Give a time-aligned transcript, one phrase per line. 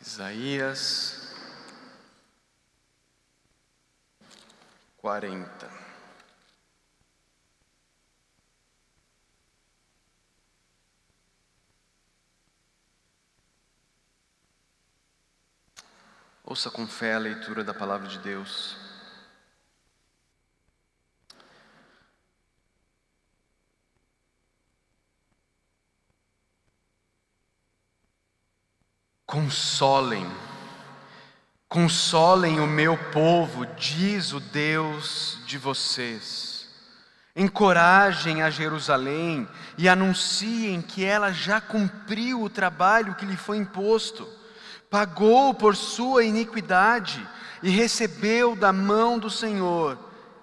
[0.00, 1.28] Isaías
[4.96, 5.70] 40.
[16.44, 18.89] Ouça com fé a leitura da palavra de Deus.
[29.30, 30.28] Consolem,
[31.68, 36.68] consolem o meu povo, diz o Deus de vocês.
[37.36, 39.48] Encorajem a Jerusalém
[39.78, 44.28] e anunciem que ela já cumpriu o trabalho que lhe foi imposto,
[44.90, 47.24] pagou por sua iniquidade
[47.62, 49.96] e recebeu da mão do Senhor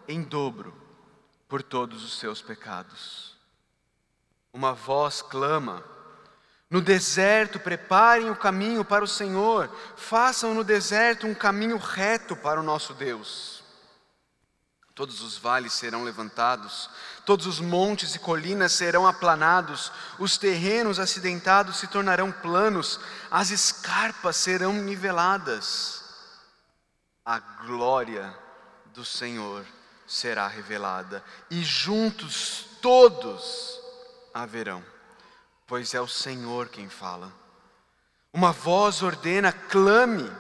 [0.08, 0.74] em dobro
[1.50, 3.36] por todos os seus pecados.
[4.54, 5.84] Uma voz clama,
[6.70, 12.60] no deserto, preparem o caminho para o Senhor, façam no deserto um caminho reto para
[12.60, 13.64] o nosso Deus.
[14.94, 16.90] Todos os vales serão levantados,
[17.24, 24.36] todos os montes e colinas serão aplanados, os terrenos acidentados se tornarão planos, as escarpas
[24.36, 26.04] serão niveladas.
[27.24, 28.36] A glória
[28.88, 29.64] do Senhor
[30.08, 33.80] será revelada, e juntos todos
[34.34, 34.84] haverão
[35.68, 37.32] pois é o Senhor quem fala.
[38.34, 40.32] Uma voz ordena: clame.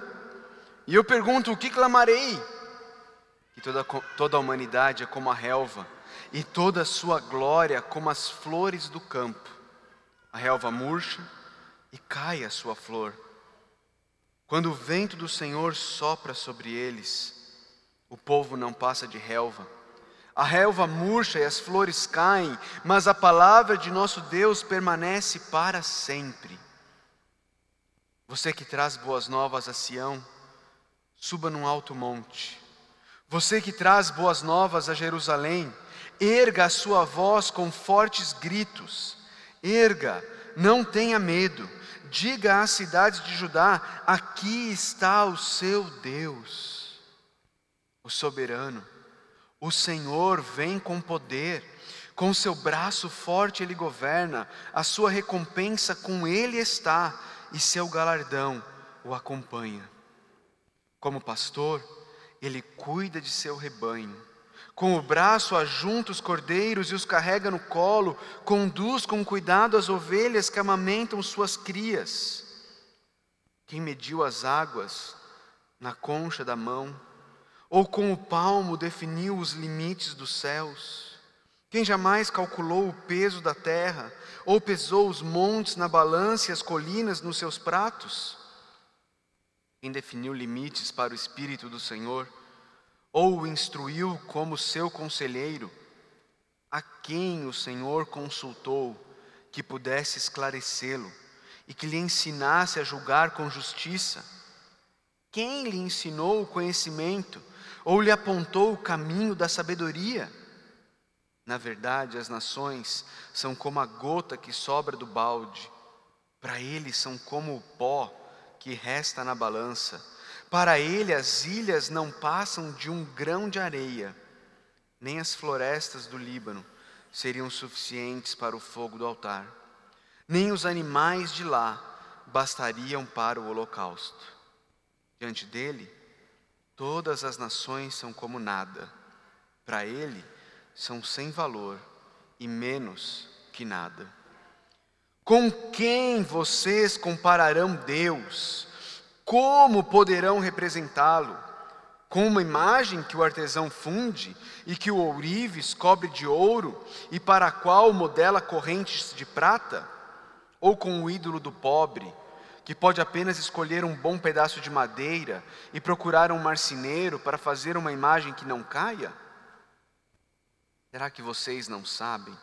[0.87, 2.41] E eu pergunto: o que clamarei?
[3.57, 3.83] E toda,
[4.15, 5.85] toda a humanidade é como a relva,
[6.31, 9.49] e toda a sua glória como as flores do campo.
[10.31, 11.21] A relva murcha
[11.91, 13.13] e cai a sua flor.
[14.45, 17.35] Quando o vento do Senhor sopra sobre eles,
[18.07, 19.67] o povo não passa de relva
[20.37, 25.81] a relva murcha e as flores caem, mas a palavra de nosso Deus permanece para
[25.81, 26.59] sempre.
[28.27, 30.23] Você que traz boas novas a Sião,
[31.15, 32.61] suba num alto monte.
[33.27, 35.73] Você que traz boas novas a Jerusalém,
[36.19, 39.17] erga a sua voz com fortes gritos.
[39.63, 40.23] Erga,
[40.55, 41.67] não tenha medo.
[42.11, 46.99] Diga às cidades de Judá: aqui está o seu Deus,
[48.03, 48.85] o soberano
[49.59, 51.63] o Senhor vem com poder,
[52.15, 57.19] com seu braço forte ele governa, a sua recompensa com ele está,
[57.53, 58.63] e seu galardão
[59.03, 59.89] o acompanha.
[60.99, 61.81] Como pastor,
[62.41, 64.15] ele cuida de seu rebanho.
[64.75, 69.89] Com o braço ajunta os cordeiros e os carrega no colo, conduz com cuidado as
[69.89, 72.43] ovelhas que amamentam suas crias.
[73.65, 75.15] Quem mediu as águas
[75.79, 76.99] na concha da mão,
[77.69, 81.17] ou com o palmo definiu os limites dos céus?
[81.69, 84.11] Quem jamais calculou o peso da terra,
[84.45, 88.37] ou pesou os montes na balança e as colinas nos seus pratos?
[89.81, 92.27] Quem definiu limites para o Espírito do Senhor,
[93.11, 95.69] ou o instruiu como seu conselheiro?
[96.71, 98.95] A quem o Senhor consultou
[99.51, 101.11] que pudesse esclarecê-lo
[101.67, 104.23] e que lhe ensinasse a julgar com justiça?
[105.31, 107.41] Quem lhe ensinou o conhecimento?
[107.87, 110.29] Ou lhe apontou o caminho da sabedoria.
[111.45, 115.71] Na verdade, as nações são como a gota que sobra do balde,
[116.41, 118.13] para ele são como o pó
[118.59, 120.03] que resta na balança.
[120.49, 124.13] Para ele as ilhas não passam de um grão de areia,
[124.99, 126.65] nem as florestas do Líbano
[127.09, 129.47] seriam suficientes para o fogo do altar,
[130.27, 131.81] nem os animais de lá
[132.25, 134.25] bastariam para o holocausto.
[135.17, 135.96] Diante dele,
[136.77, 138.87] Todas as nações são como nada,
[139.65, 140.23] para ele
[140.75, 141.79] são sem valor
[142.39, 144.07] e menos que nada.
[145.23, 148.67] Com quem vocês compararão Deus?
[149.25, 151.35] Como poderão representá-lo?
[152.07, 156.79] Com uma imagem que o artesão funde e que o ourives cobre de ouro
[157.11, 159.83] e para a qual modela correntes de prata?
[160.61, 162.13] Ou com o ídolo do pobre?
[162.67, 165.41] Que pode apenas escolher um bom pedaço de madeira
[165.71, 169.13] e procurar um marceneiro para fazer uma imagem que não caia?
[170.91, 172.37] Será que vocês não sabem?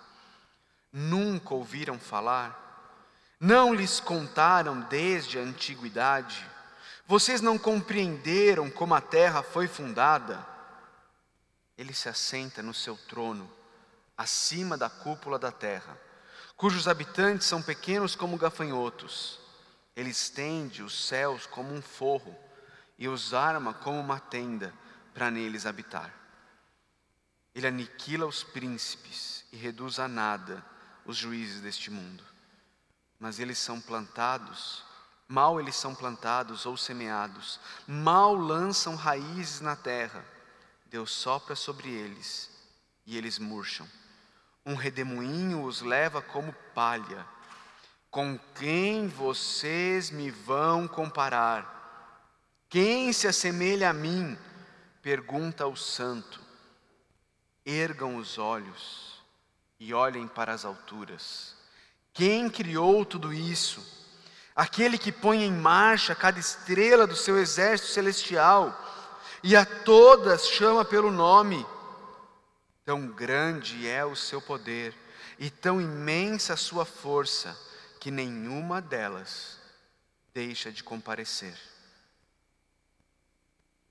[0.90, 3.36] Nunca ouviram falar?
[3.38, 6.42] Não lhes contaram desde a antiguidade?
[7.06, 10.42] Vocês não compreenderam como a terra foi fundada?
[11.76, 13.52] Ele se assenta no seu trono,
[14.16, 16.00] acima da cúpula da terra,
[16.56, 19.43] cujos habitantes são pequenos como gafanhotos.
[19.96, 22.36] Ele estende os céus como um forro
[22.98, 24.72] e os arma como uma tenda
[25.12, 26.12] para neles habitar.
[27.54, 30.64] Ele aniquila os príncipes e reduz a nada
[31.04, 32.24] os juízes deste mundo.
[33.18, 34.84] Mas eles são plantados
[35.26, 40.24] Mal eles são plantados ou semeados, mal lançam raízes na terra.
[40.86, 42.50] Deus sopra sobre eles
[43.06, 43.88] e eles murcham.
[44.66, 47.26] Um redemoinho os leva como palha.
[48.14, 52.22] Com quem vocês me vão comparar?
[52.68, 54.38] Quem se assemelha a mim?
[55.02, 56.40] Pergunta o santo.
[57.66, 59.20] Ergam os olhos
[59.80, 61.56] e olhem para as alturas.
[62.12, 63.84] Quem criou tudo isso?
[64.54, 68.80] Aquele que põe em marcha cada estrela do seu exército celestial
[69.42, 71.66] e a todas chama pelo nome.
[72.84, 74.94] Tão grande é o seu poder
[75.36, 77.73] e tão imensa a sua força
[78.04, 79.58] que nenhuma delas
[80.34, 81.58] deixa de comparecer.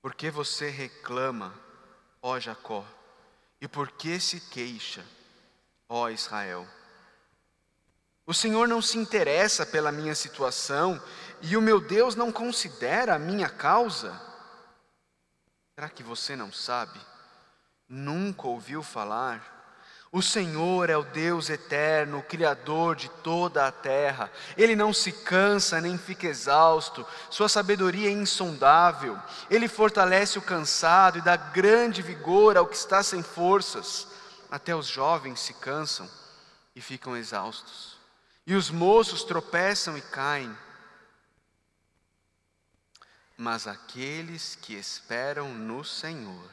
[0.00, 1.52] Por que você reclama,
[2.22, 2.86] ó Jacó?
[3.60, 5.04] E por que se queixa,
[5.88, 6.64] ó Israel?
[8.24, 11.02] O Senhor não se interessa pela minha situação
[11.42, 14.12] e o meu Deus não considera a minha causa?
[15.74, 17.00] Será que você não sabe?
[17.88, 19.53] Nunca ouviu falar?
[20.14, 24.30] O Senhor é o Deus eterno, o Criador de toda a terra.
[24.56, 29.18] Ele não se cansa nem fica exausto, sua sabedoria é insondável.
[29.50, 34.06] Ele fortalece o cansado e dá grande vigor ao que está sem forças.
[34.48, 36.08] Até os jovens se cansam
[36.76, 37.98] e ficam exaustos
[38.46, 40.56] e os moços tropeçam e caem.
[43.36, 46.50] Mas aqueles que esperam no Senhor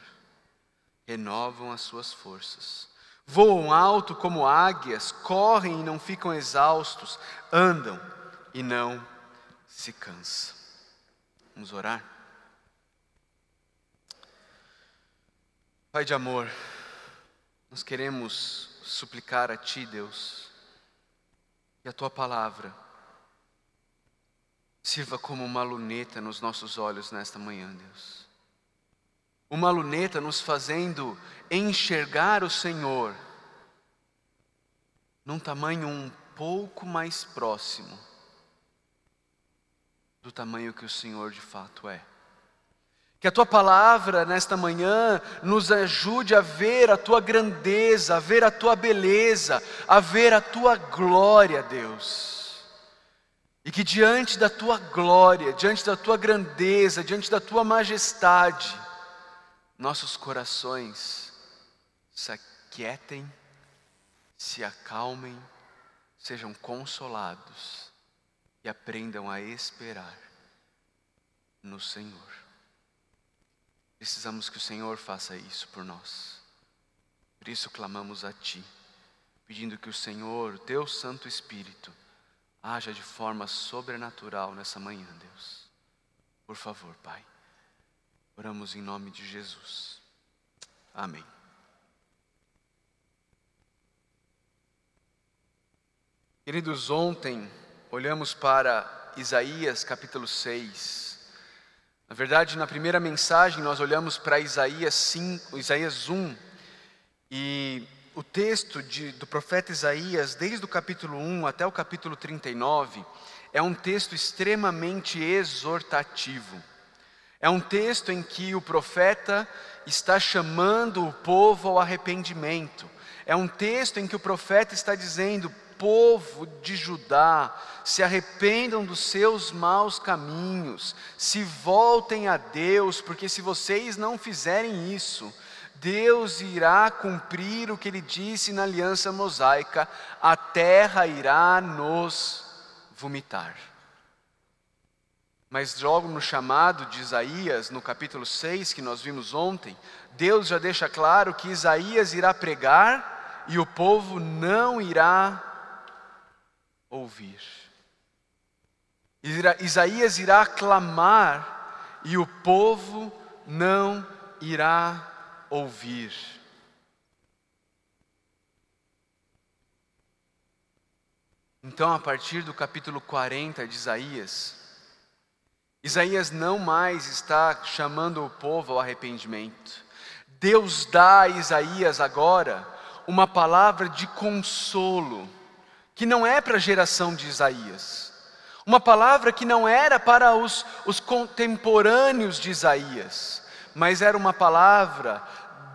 [1.06, 2.90] renovam as suas forças.
[3.26, 7.18] Voam alto como águias, correm e não ficam exaustos,
[7.52, 8.00] andam
[8.52, 9.04] e não
[9.66, 10.54] se cansam.
[11.54, 12.04] Vamos orar?
[15.90, 16.50] Pai de amor,
[17.70, 20.50] nós queremos suplicar a Ti, Deus,
[21.84, 22.74] e a tua palavra
[24.82, 28.21] sirva como uma luneta nos nossos olhos nesta manhã, Deus.
[29.52, 31.14] Uma luneta nos fazendo
[31.50, 33.14] enxergar o Senhor
[35.26, 37.98] num tamanho um pouco mais próximo
[40.22, 42.00] do tamanho que o Senhor de fato é.
[43.20, 48.42] Que a tua palavra nesta manhã nos ajude a ver a tua grandeza, a ver
[48.42, 52.64] a tua beleza, a ver a tua glória, Deus.
[53.62, 58.74] E que diante da tua glória, diante da tua grandeza, diante da tua majestade,
[59.82, 61.32] nossos corações
[62.14, 63.30] se aquietem,
[64.38, 65.36] se acalmem,
[66.16, 67.90] sejam consolados
[68.62, 70.16] e aprendam a esperar
[71.60, 72.32] no Senhor.
[73.98, 76.40] Precisamos que o Senhor faça isso por nós.
[77.40, 78.64] Por isso clamamos a Ti,
[79.48, 81.92] pedindo que o Senhor, Teu Santo Espírito,
[82.62, 85.68] haja de forma sobrenatural nessa manhã, Deus.
[86.46, 87.31] Por favor, Pai.
[88.36, 90.00] Oramos em nome de Jesus.
[90.94, 91.24] Amém.
[96.44, 97.50] Queridos, ontem
[97.90, 101.20] olhamos para Isaías capítulo 6.
[102.08, 106.34] Na verdade, na primeira mensagem, nós olhamos para Isaías 5, Isaías 1,
[107.30, 113.04] e o texto de, do profeta Isaías, desde o capítulo 1 até o capítulo 39,
[113.52, 116.71] é um texto extremamente exortativo.
[117.42, 119.48] É um texto em que o profeta
[119.84, 122.88] está chamando o povo ao arrependimento.
[123.26, 127.52] É um texto em que o profeta está dizendo: povo de Judá
[127.84, 134.94] se arrependam dos seus maus caminhos, se voltem a Deus, porque se vocês não fizerem
[134.94, 135.34] isso,
[135.74, 139.88] Deus irá cumprir o que ele disse na aliança mosaica:
[140.20, 142.44] a terra irá nos
[142.96, 143.71] vomitar.
[145.52, 149.76] Mas logo no chamado de Isaías, no capítulo 6, que nós vimos ontem,
[150.12, 155.42] Deus já deixa claro que Isaías irá pregar e o povo não irá
[156.88, 157.38] ouvir.
[159.60, 163.12] Isaías irá clamar e o povo
[163.46, 164.06] não
[164.40, 165.06] irá
[165.50, 166.14] ouvir.
[171.62, 174.61] Então, a partir do capítulo 40 de Isaías,
[175.84, 179.84] Isaías não mais está chamando o povo ao arrependimento.
[180.38, 182.64] Deus dá a Isaías agora
[183.06, 185.28] uma palavra de consolo
[185.94, 188.12] que não é para a geração de Isaías,
[188.64, 193.42] uma palavra que não era para os, os contemporâneos de Isaías,
[193.74, 195.20] mas era uma palavra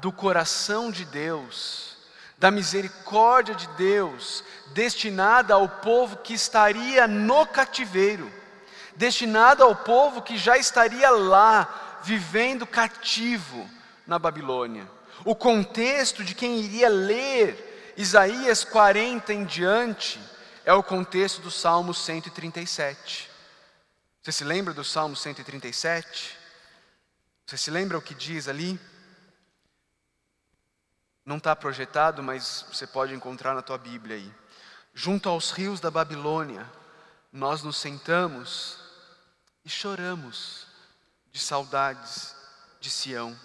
[0.02, 1.98] do coração de Deus,
[2.38, 8.32] da misericórdia de Deus, destinada ao povo que estaria no cativeiro,
[8.98, 13.70] destinado ao povo que já estaria lá, vivendo cativo
[14.06, 14.90] na Babilônia.
[15.24, 20.20] O contexto de quem iria ler Isaías 40 em diante
[20.66, 23.30] é o contexto do Salmo 137.
[24.22, 26.38] Você se lembra do Salmo 137?
[27.46, 28.80] Você se lembra o que diz ali?
[31.24, 34.34] Não está projetado, mas você pode encontrar na tua Bíblia aí.
[34.94, 36.66] Junto aos rios da Babilônia,
[37.32, 38.87] nós nos sentamos
[39.68, 40.66] e choramos
[41.30, 42.34] de saudades
[42.80, 43.38] de Sião.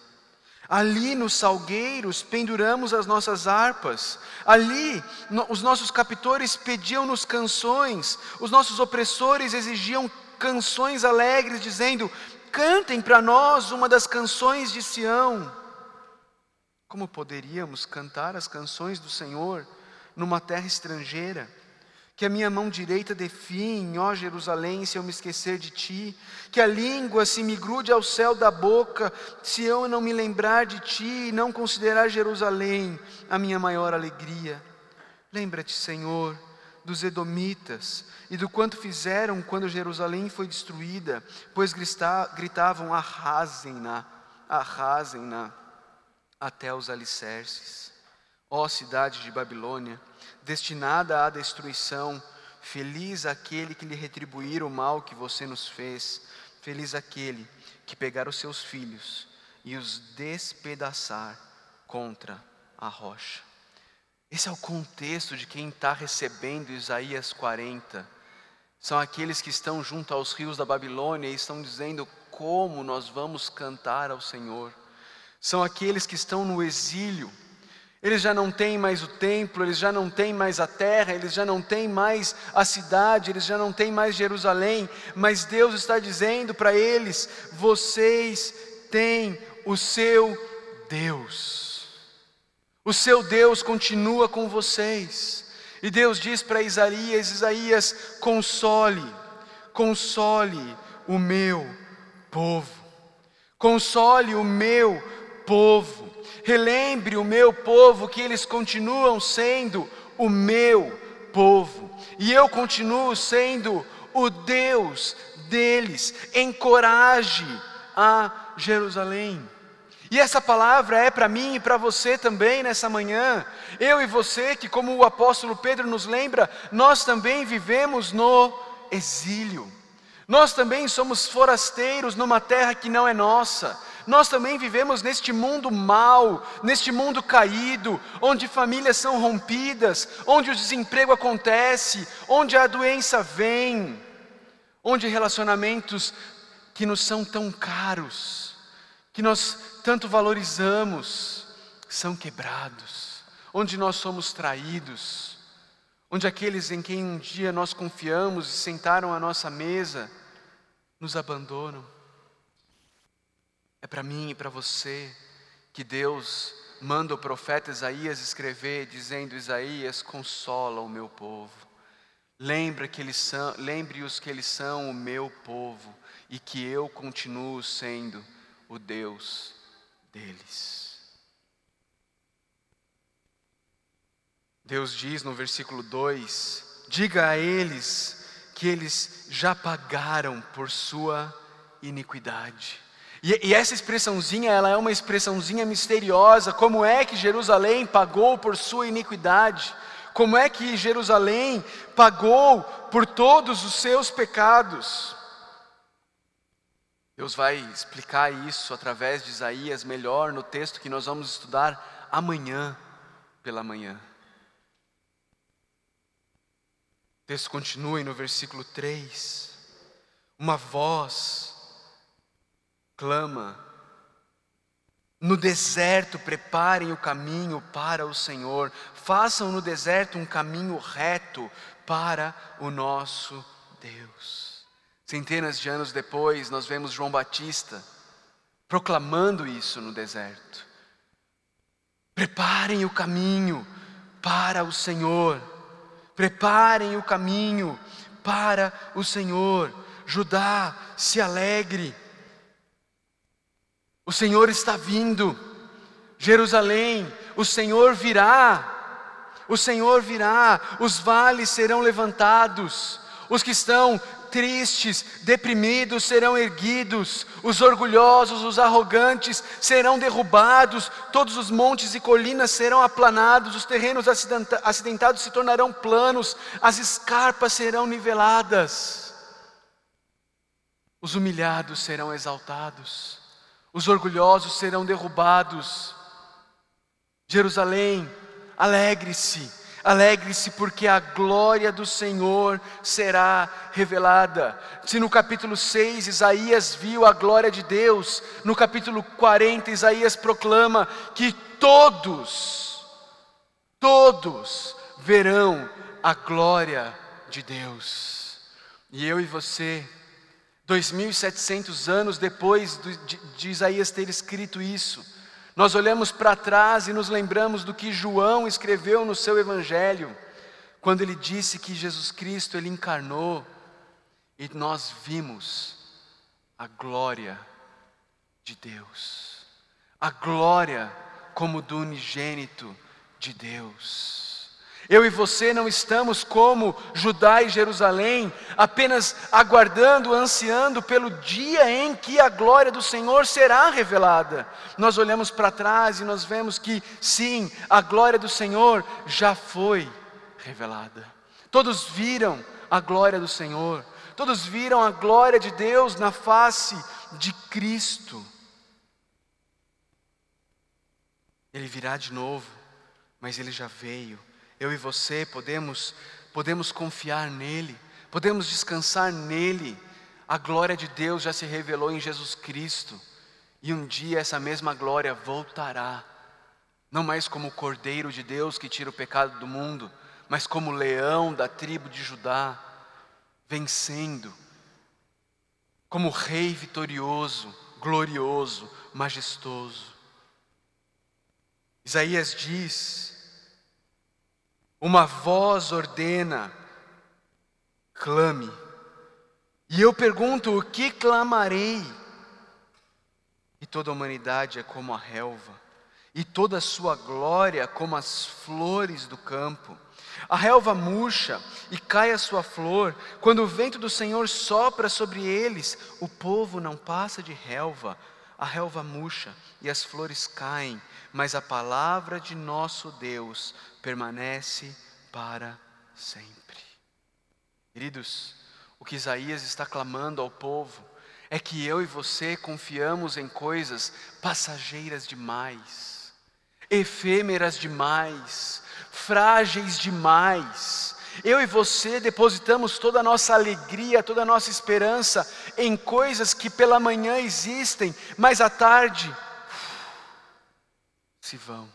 [0.68, 4.20] Ali nos salgueiros penduramos as nossas harpas.
[4.46, 8.20] Ali no, os nossos captores pediam-nos canções.
[8.38, 12.08] Os nossos opressores exigiam canções alegres, dizendo:
[12.52, 15.50] Cantem para nós uma das canções de Sião.
[16.86, 19.66] Como poderíamos cantar as canções do Senhor
[20.14, 21.50] numa terra estrangeira?
[22.22, 26.16] Que a minha mão direita define, ó Jerusalém, se eu me esquecer de ti.
[26.52, 29.12] Que a língua se me grude ao céu da boca,
[29.42, 32.96] se eu não me lembrar de ti e não considerar Jerusalém
[33.28, 34.62] a minha maior alegria.
[35.32, 36.38] Lembra-te, Senhor,
[36.84, 44.06] dos Edomitas e do quanto fizeram quando Jerusalém foi destruída, pois gritavam: arrasem-na,
[44.48, 45.52] arrasem-na
[46.40, 47.90] até os alicerces.
[48.48, 50.00] Ó cidade de Babilônia,
[50.42, 52.22] destinada à destruição.
[52.60, 56.22] Feliz aquele que lhe retribuir o mal que você nos fez.
[56.60, 57.48] Feliz aquele
[57.84, 59.26] que pegar os seus filhos
[59.64, 61.38] e os despedaçar
[61.86, 62.42] contra
[62.78, 63.40] a rocha.
[64.30, 68.08] Esse é o contexto de quem está recebendo Isaías 40.
[68.80, 73.48] São aqueles que estão junto aos rios da Babilônia e estão dizendo como nós vamos
[73.48, 74.72] cantar ao Senhor.
[75.40, 77.30] São aqueles que estão no exílio
[78.02, 81.32] eles já não têm mais o templo, eles já não têm mais a terra, eles
[81.32, 86.00] já não têm mais a cidade, eles já não têm mais Jerusalém, mas Deus está
[86.00, 88.52] dizendo para eles: vocês
[88.90, 90.36] têm o seu
[90.90, 91.86] Deus.
[92.84, 95.44] O seu Deus continua com vocês.
[95.80, 99.04] E Deus diz para Isaías: Isaías, console,
[99.72, 101.64] console o meu
[102.32, 102.68] povo,
[103.56, 105.21] console o meu povo
[106.44, 110.98] relembre o meu povo que eles continuam sendo o meu
[111.32, 115.16] povo, e eu continuo sendo o Deus
[115.48, 116.14] deles.
[116.34, 117.46] Encoraje
[117.96, 119.42] a Jerusalém.
[120.10, 123.46] E essa palavra é para mim e para você também nessa manhã.
[123.80, 128.52] Eu e você, que como o apóstolo Pedro nos lembra, nós também vivemos no
[128.90, 129.72] exílio.
[130.28, 133.78] Nós também somos forasteiros numa terra que não é nossa.
[134.06, 140.54] Nós também vivemos neste mundo mau, neste mundo caído, onde famílias são rompidas, onde o
[140.54, 144.00] desemprego acontece, onde a doença vem,
[144.82, 146.12] onde relacionamentos
[146.74, 148.54] que nos são tão caros,
[149.12, 151.46] que nós tanto valorizamos,
[151.88, 155.36] são quebrados, onde nós somos traídos,
[156.10, 160.10] onde aqueles em quem um dia nós confiamos e sentaram à nossa mesa
[160.98, 161.84] nos abandonam.
[163.82, 165.12] É para mim e para você
[165.72, 171.52] que Deus manda o profeta Isaías escrever, dizendo: Isaías, consola o meu povo.
[172.38, 175.92] Lembra que eles são, lembre-os que eles são o meu povo
[176.30, 178.24] e que eu continuo sendo
[178.68, 179.52] o Deus
[180.12, 180.92] deles.
[184.64, 188.24] Deus diz no versículo 2: Diga a eles
[188.54, 191.36] que eles já pagaram por sua
[191.82, 192.80] iniquidade.
[193.22, 196.52] E, e, essa expressãozinha, ela é uma expressãozinha misteriosa.
[196.52, 199.72] Como é que Jerusalém pagou por sua iniquidade?
[200.12, 201.64] Como é que Jerusalém
[201.94, 205.14] pagou por todos os seus pecados?
[207.16, 212.76] Deus vai explicar isso através de Isaías melhor no texto que nós vamos estudar amanhã
[213.40, 214.00] pela manhã.
[217.22, 219.50] O texto continua no versículo 3.
[220.36, 221.51] Uma voz
[223.02, 223.58] clama.
[225.20, 231.50] No deserto, preparem o caminho para o Senhor, façam no deserto um caminho reto
[231.84, 233.44] para o nosso
[233.80, 234.64] Deus.
[235.04, 237.82] Centenas de anos depois, nós vemos João Batista
[238.68, 240.64] proclamando isso no deserto.
[242.14, 243.66] Preparem o caminho
[244.22, 245.42] para o Senhor,
[246.14, 247.76] preparem o caminho
[248.22, 249.74] para o Senhor.
[250.06, 251.94] Judá, se alegre,
[254.04, 255.38] o Senhor está vindo,
[256.18, 265.04] Jerusalém, o Senhor virá, o Senhor virá, os vales serão levantados, os que estão tristes,
[265.22, 272.82] deprimidos serão erguidos, os orgulhosos, os arrogantes serão derrubados, todos os montes e colinas serão
[272.82, 279.14] aplanados, os terrenos acidentados se tornarão planos, as escarpas serão niveladas.
[281.00, 283.21] Os humilhados serão exaltados,
[283.72, 285.94] os orgulhosos serão derrubados.
[287.28, 288.08] Jerusalém,
[288.56, 294.56] alegre-se Alegre-se, porque a glória do Senhor será revelada.
[294.86, 300.86] Se no capítulo 6 Isaías viu a glória de Deus, no capítulo 40 Isaías proclama
[301.16, 302.86] que todos,
[303.80, 305.68] todos verão
[306.00, 306.96] a glória
[307.28, 308.38] de Deus.
[308.92, 309.84] E eu e você,
[310.68, 312.78] 2.700 anos depois
[313.36, 315.04] de, Isaías ter escrito isso,
[315.54, 320.16] nós olhamos para trás e nos lembramos do que João escreveu no seu evangelho,
[320.80, 323.46] quando ele disse que Jesus Cristo ele encarnou
[324.38, 325.76] e nós vimos
[326.58, 327.38] a glória
[328.44, 329.46] de Deus.
[330.00, 330.90] A glória
[331.34, 332.74] como do unigênito
[333.18, 334.31] de Deus.
[334.92, 341.96] Eu e você não estamos como Judá e Jerusalém, apenas aguardando, ansiando pelo dia em
[341.96, 344.46] que a glória do Senhor será revelada.
[344.76, 349.90] Nós olhamos para trás e nós vemos que, sim, a glória do Senhor já foi
[350.36, 351.10] revelada.
[351.50, 353.82] Todos viram a glória do Senhor,
[354.14, 356.76] todos viram a glória de Deus na face
[357.12, 358.22] de Cristo.
[361.50, 362.46] Ele virá de novo,
[363.18, 364.18] mas ele já veio
[364.62, 365.94] eu e você podemos
[366.32, 367.78] podemos confiar nele,
[368.10, 369.76] podemos descansar nele.
[370.26, 372.98] A glória de Deus já se revelou em Jesus Cristo,
[373.60, 376.02] e um dia essa mesma glória voltará,
[376.90, 379.90] não mais como o Cordeiro de Deus que tira o pecado do mundo,
[380.28, 382.58] mas como o leão da tribo de Judá,
[383.48, 384.32] vencendo,
[385.88, 389.92] como rei vitorioso, glorioso, majestoso.
[391.84, 393.11] Isaías diz
[394.82, 396.52] uma voz ordena,
[397.94, 398.50] clame.
[399.70, 401.80] E eu pergunto: o que clamarei?
[403.60, 405.52] E toda a humanidade é como a relva,
[406.12, 409.78] e toda a sua glória como as flores do campo.
[410.28, 411.40] A relva murcha
[411.70, 416.60] e cai a sua flor, quando o vento do Senhor sopra sobre eles, o povo
[416.60, 417.96] não passa de relva,
[418.36, 424.74] a relva murcha e as flores caem, mas a palavra de nosso Deus permanece
[425.10, 425.58] para
[425.94, 426.56] sempre.
[427.72, 428.34] Queridos,
[428.78, 430.82] o que Isaías está clamando ao povo
[431.30, 436.12] é que eu e você confiamos em coisas passageiras demais,
[436.68, 440.96] efêmeras demais, frágeis demais.
[441.22, 446.48] Eu e você depositamos toda a nossa alegria, toda a nossa esperança em coisas que
[446.48, 449.14] pela manhã existem, mas à tarde
[451.22, 451.72] se vão.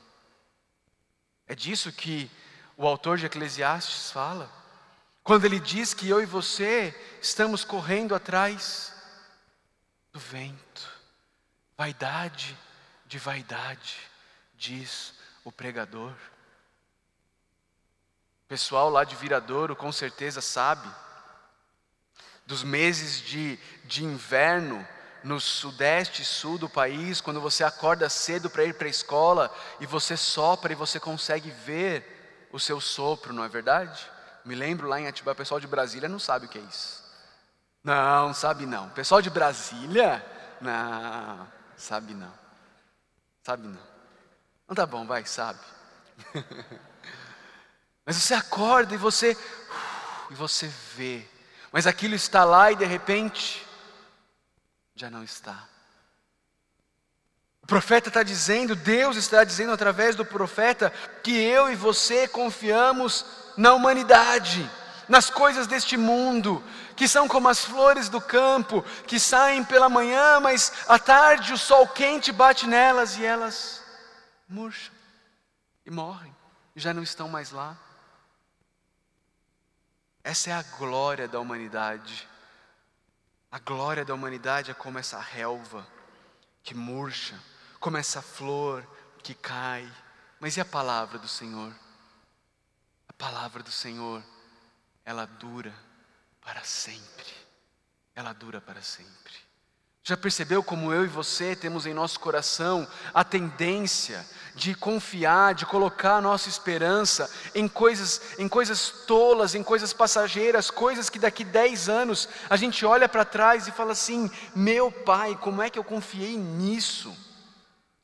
[1.47, 2.29] É disso que
[2.75, 4.51] o autor de Eclesiastes fala,
[5.23, 8.93] quando ele diz que eu e você estamos correndo atrás
[10.11, 10.91] do vento,
[11.77, 12.57] vaidade
[13.05, 13.97] de vaidade,
[14.57, 15.13] diz
[15.45, 16.11] o pregador.
[18.43, 20.93] O pessoal lá de Viradouro com certeza sabe
[22.45, 24.85] dos meses de, de inverno
[25.23, 29.53] no sudeste e sul do país, quando você acorda cedo para ir para a escola
[29.79, 34.09] e você sopra e você consegue ver o seu sopro, não é verdade?
[34.45, 37.03] Me lembro lá em Atibaia, o pessoal de Brasília não sabe o que é isso.
[37.83, 38.89] Não, sabe não.
[38.89, 40.25] Pessoal de Brasília,
[40.61, 42.33] não, sabe não.
[43.43, 43.81] Sabe não.
[44.67, 45.59] Não tá bom, vai, sabe.
[48.05, 49.37] Mas você acorda e você
[50.29, 51.27] e você vê.
[51.71, 53.66] Mas aquilo está lá e de repente
[54.97, 55.67] já não está.
[57.61, 60.89] O profeta está dizendo, Deus está dizendo através do profeta,
[61.21, 64.67] que eu e você confiamos na humanidade,
[65.07, 66.63] nas coisas deste mundo,
[66.95, 71.57] que são como as flores do campo, que saem pela manhã, mas à tarde o
[71.57, 73.83] sol quente bate nelas e elas
[74.49, 74.95] murcham
[75.85, 76.35] e morrem,
[76.75, 77.77] e já não estão mais lá.
[80.23, 82.27] Essa é a glória da humanidade.
[83.51, 85.87] A glória da humanidade é como essa relva
[86.61, 87.41] que murcha,
[87.79, 88.85] como essa flor
[89.23, 89.89] que cai.
[90.39, 91.73] Mas e a palavra do Senhor?
[93.07, 94.21] A palavra do Senhor,
[95.05, 95.73] ela dura
[96.41, 97.33] para sempre.
[98.13, 99.46] Ela dura para sempre.
[100.07, 105.65] Já percebeu como eu e você temos em nosso coração a tendência de confiar, de
[105.65, 111.43] colocar a nossa esperança em coisas, em coisas tolas, em coisas passageiras, coisas que daqui
[111.43, 115.77] 10 anos a gente olha para trás e fala assim: meu pai, como é que
[115.77, 117.09] eu confiei nisso?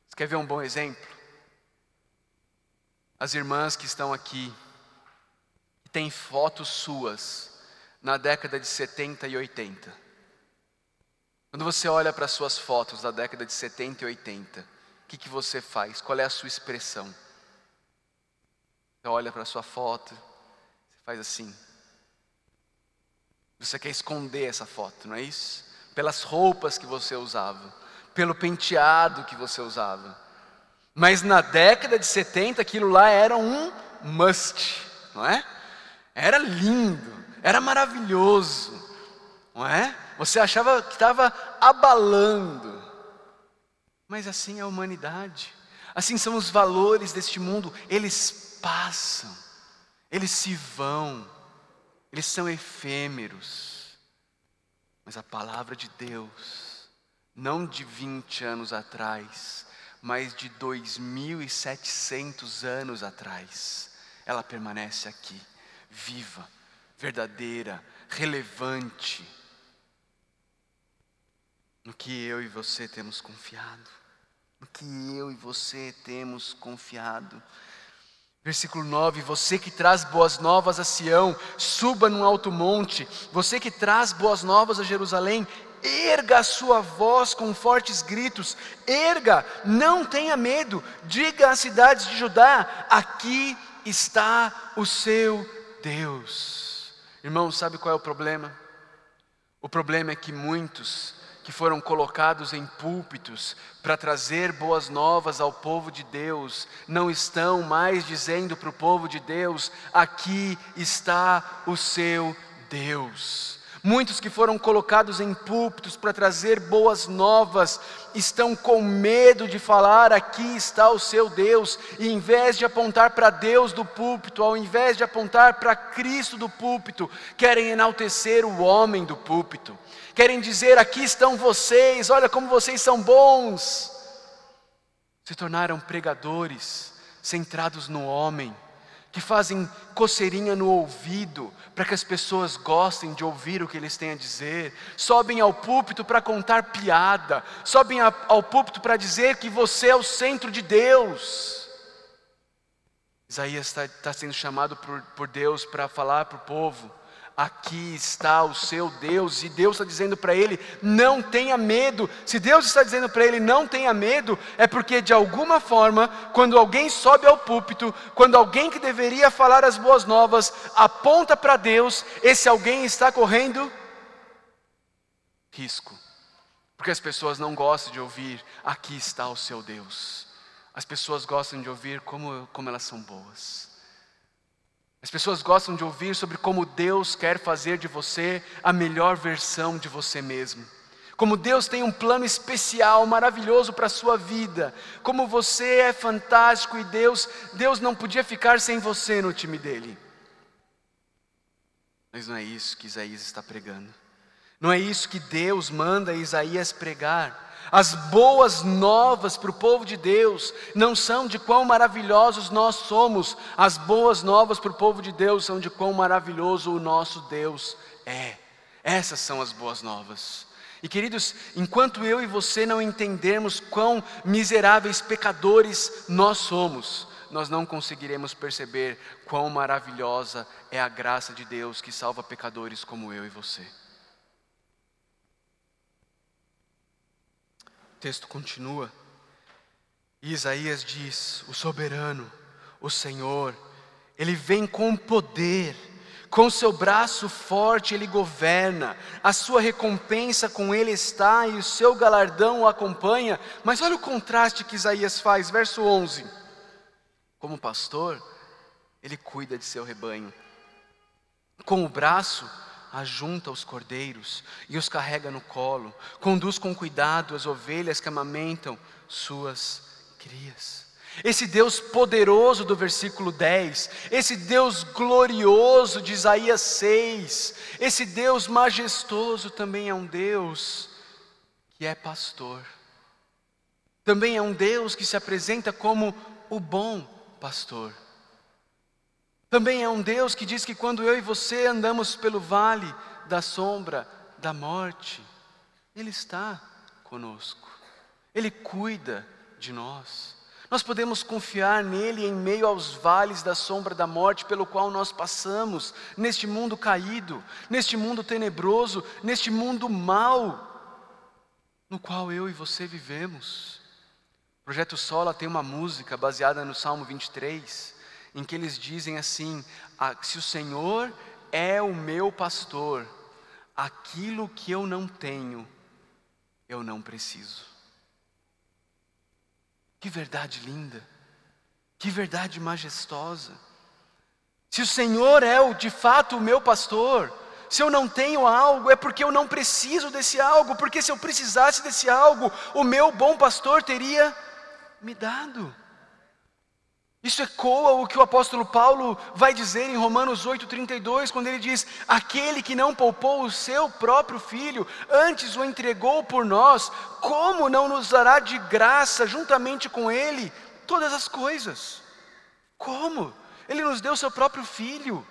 [0.06, 1.08] Você quer ver um bom exemplo?
[3.18, 4.52] As irmãs que estão aqui,
[5.90, 7.50] têm fotos suas
[8.02, 10.04] na década de 70 e 80.
[11.54, 14.64] Quando você olha para suas fotos da década de 70 e 80, o
[15.06, 16.00] que, que você faz?
[16.00, 17.06] Qual é a sua expressão?
[19.00, 21.54] Você olha para sua foto, você faz assim.
[23.60, 25.64] Você quer esconder essa foto, não é isso?
[25.94, 27.72] Pelas roupas que você usava,
[28.16, 30.18] pelo penteado que você usava.
[30.92, 34.82] Mas na década de 70 aquilo lá era um must,
[35.14, 35.46] não é?
[36.16, 38.72] Era lindo, era maravilhoso,
[39.54, 40.00] não é?
[40.18, 42.82] Você achava que estava abalando.
[44.06, 45.54] Mas assim é a humanidade.
[45.94, 47.72] Assim são os valores deste mundo.
[47.88, 49.32] Eles passam,
[50.10, 51.26] eles se vão,
[52.12, 53.98] eles são efêmeros.
[55.04, 56.88] Mas a palavra de Deus,
[57.34, 59.66] não de 20 anos atrás,
[60.00, 63.90] mas de 2.700 anos atrás,
[64.26, 65.40] ela permanece aqui,
[65.90, 66.48] viva,
[66.98, 69.26] verdadeira, relevante
[71.84, 73.90] no que eu e você temos confiado.
[74.58, 74.84] No que
[75.16, 77.40] eu e você temos confiado.
[78.42, 83.06] Versículo 9: Você que traz boas novas a Sião, suba num alto monte.
[83.32, 85.46] Você que traz boas novas a Jerusalém,
[85.82, 88.56] erga a sua voz com fortes gritos.
[88.86, 90.82] Erga, não tenha medo.
[91.04, 95.46] Diga às cidades de Judá: Aqui está o seu
[95.82, 96.94] Deus.
[97.22, 98.52] Irmão, sabe qual é o problema?
[99.60, 105.52] O problema é que muitos que foram colocados em púlpitos para trazer boas novas ao
[105.52, 111.76] povo de Deus, não estão mais dizendo para o povo de Deus: aqui está o
[111.76, 112.34] seu
[112.70, 113.62] Deus.
[113.86, 117.78] Muitos que foram colocados em púlpitos para trazer boas novas,
[118.14, 123.10] estão com medo de falar: aqui está o seu Deus, e em vez de apontar
[123.10, 128.62] para Deus do púlpito, ao invés de apontar para Cristo do púlpito, querem enaltecer o
[128.62, 129.78] homem do púlpito.
[130.14, 133.92] Querem dizer: aqui estão vocês, olha como vocês são bons.
[135.26, 138.56] Se tornaram pregadores centrados no homem,
[139.14, 143.96] que fazem coceirinha no ouvido para que as pessoas gostem de ouvir o que eles
[143.96, 149.48] têm a dizer, sobem ao púlpito para contar piada, sobem ao púlpito para dizer que
[149.48, 151.68] você é o centro de Deus.
[153.28, 156.90] Isaías está, está sendo chamado por, por Deus para falar para o povo
[157.36, 162.08] aqui está o seu Deus, e Deus está dizendo para ele: não tenha medo.
[162.24, 166.58] Se Deus está dizendo para ele: não tenha medo, é porque de alguma forma, quando
[166.58, 172.04] alguém sobe ao púlpito, quando alguém que deveria falar as boas novas aponta para Deus,
[172.22, 173.70] esse alguém está correndo
[175.50, 175.96] risco,
[176.76, 180.32] porque as pessoas não gostam de ouvir: aqui está o seu Deus.
[180.72, 183.73] As pessoas gostam de ouvir como, como elas são boas.
[185.04, 189.76] As pessoas gostam de ouvir sobre como Deus quer fazer de você a melhor versão
[189.76, 190.64] de você mesmo.
[191.14, 194.74] Como Deus tem um plano especial, maravilhoso para a sua vida.
[195.02, 199.98] Como você é fantástico e Deus, Deus não podia ficar sem você no time dele.
[202.10, 203.92] Mas não é isso que Isaías está pregando.
[204.58, 207.53] Não é isso que Deus manda Isaías pregar.
[207.70, 213.36] As boas novas para o povo de Deus não são de quão maravilhosos nós somos,
[213.56, 217.76] as boas novas para o povo de Deus são de quão maravilhoso o nosso Deus
[218.06, 218.36] é.
[218.82, 220.46] Essas são as boas novas.
[220.82, 227.64] E queridos, enquanto eu e você não entendermos quão miseráveis pecadores nós somos, nós não
[227.64, 233.30] conseguiremos perceber quão maravilhosa é a graça de Deus que salva pecadores como eu e
[233.30, 233.66] você.
[238.04, 238.92] Texto continua.
[240.20, 242.30] E Isaías diz: O soberano,
[242.78, 243.56] o Senhor,
[244.18, 245.74] ele vem com poder,
[246.28, 251.94] com seu braço forte ele governa, a sua recompensa com ele está e o seu
[251.94, 253.40] galardão o acompanha.
[253.64, 256.26] Mas olha o contraste que Isaías faz, verso 11:
[257.38, 258.22] Como pastor,
[259.02, 260.30] ele cuida de seu rebanho,
[261.64, 262.44] com o braço
[262.94, 268.78] ajunta os cordeiros e os carrega no colo, conduz com cuidado as ovelhas que amamentam
[269.08, 269.82] suas
[270.16, 270.84] crias.
[271.22, 279.50] Esse Deus poderoso do versículo 10, esse Deus glorioso de Isaías 6, esse Deus majestoso
[279.50, 280.88] também é um Deus
[281.76, 282.64] que é pastor.
[284.04, 286.14] Também é um Deus que se apresenta como
[286.48, 287.00] o bom
[287.40, 287.92] pastor.
[289.54, 292.92] Também é um Deus que diz que quando eu e você andamos pelo vale
[293.26, 294.04] da sombra
[294.38, 295.24] da morte,
[295.94, 296.60] Ele está
[297.04, 297.70] conosco,
[298.34, 299.24] Ele cuida
[299.60, 300.34] de nós.
[300.68, 305.12] Nós podemos confiar nele em meio aos vales da sombra da morte pelo qual nós
[305.12, 307.40] passamos, neste mundo caído,
[307.70, 310.98] neste mundo tenebroso, neste mundo mau,
[311.88, 313.80] no qual eu e você vivemos.
[314.62, 317.93] O Projeto Sola tem uma música baseada no Salmo 23,
[318.34, 319.64] em que eles dizem assim:
[319.98, 321.12] ah, Se o Senhor
[321.52, 323.06] é o meu pastor,
[323.76, 325.66] aquilo que eu não tenho,
[326.68, 327.64] eu não preciso.
[330.00, 331.06] Que verdade linda,
[331.98, 333.52] que verdade majestosa.
[334.68, 337.32] Se o Senhor é o, de fato o meu pastor,
[337.70, 341.16] se eu não tenho algo, é porque eu não preciso desse algo, porque se eu
[341.16, 344.36] precisasse desse algo, o meu bom pastor teria
[345.00, 345.74] me dado.
[347.24, 351.86] Isso ecoa o que o apóstolo Paulo vai dizer em Romanos 8,32, quando ele diz:
[352.06, 357.88] Aquele que não poupou o seu próprio filho, antes o entregou por nós, como não
[357.88, 360.52] nos dará de graça, juntamente com ele,
[360.86, 362.02] todas as coisas?
[362.76, 363.32] Como?
[363.70, 365.26] Ele nos deu seu próprio filho.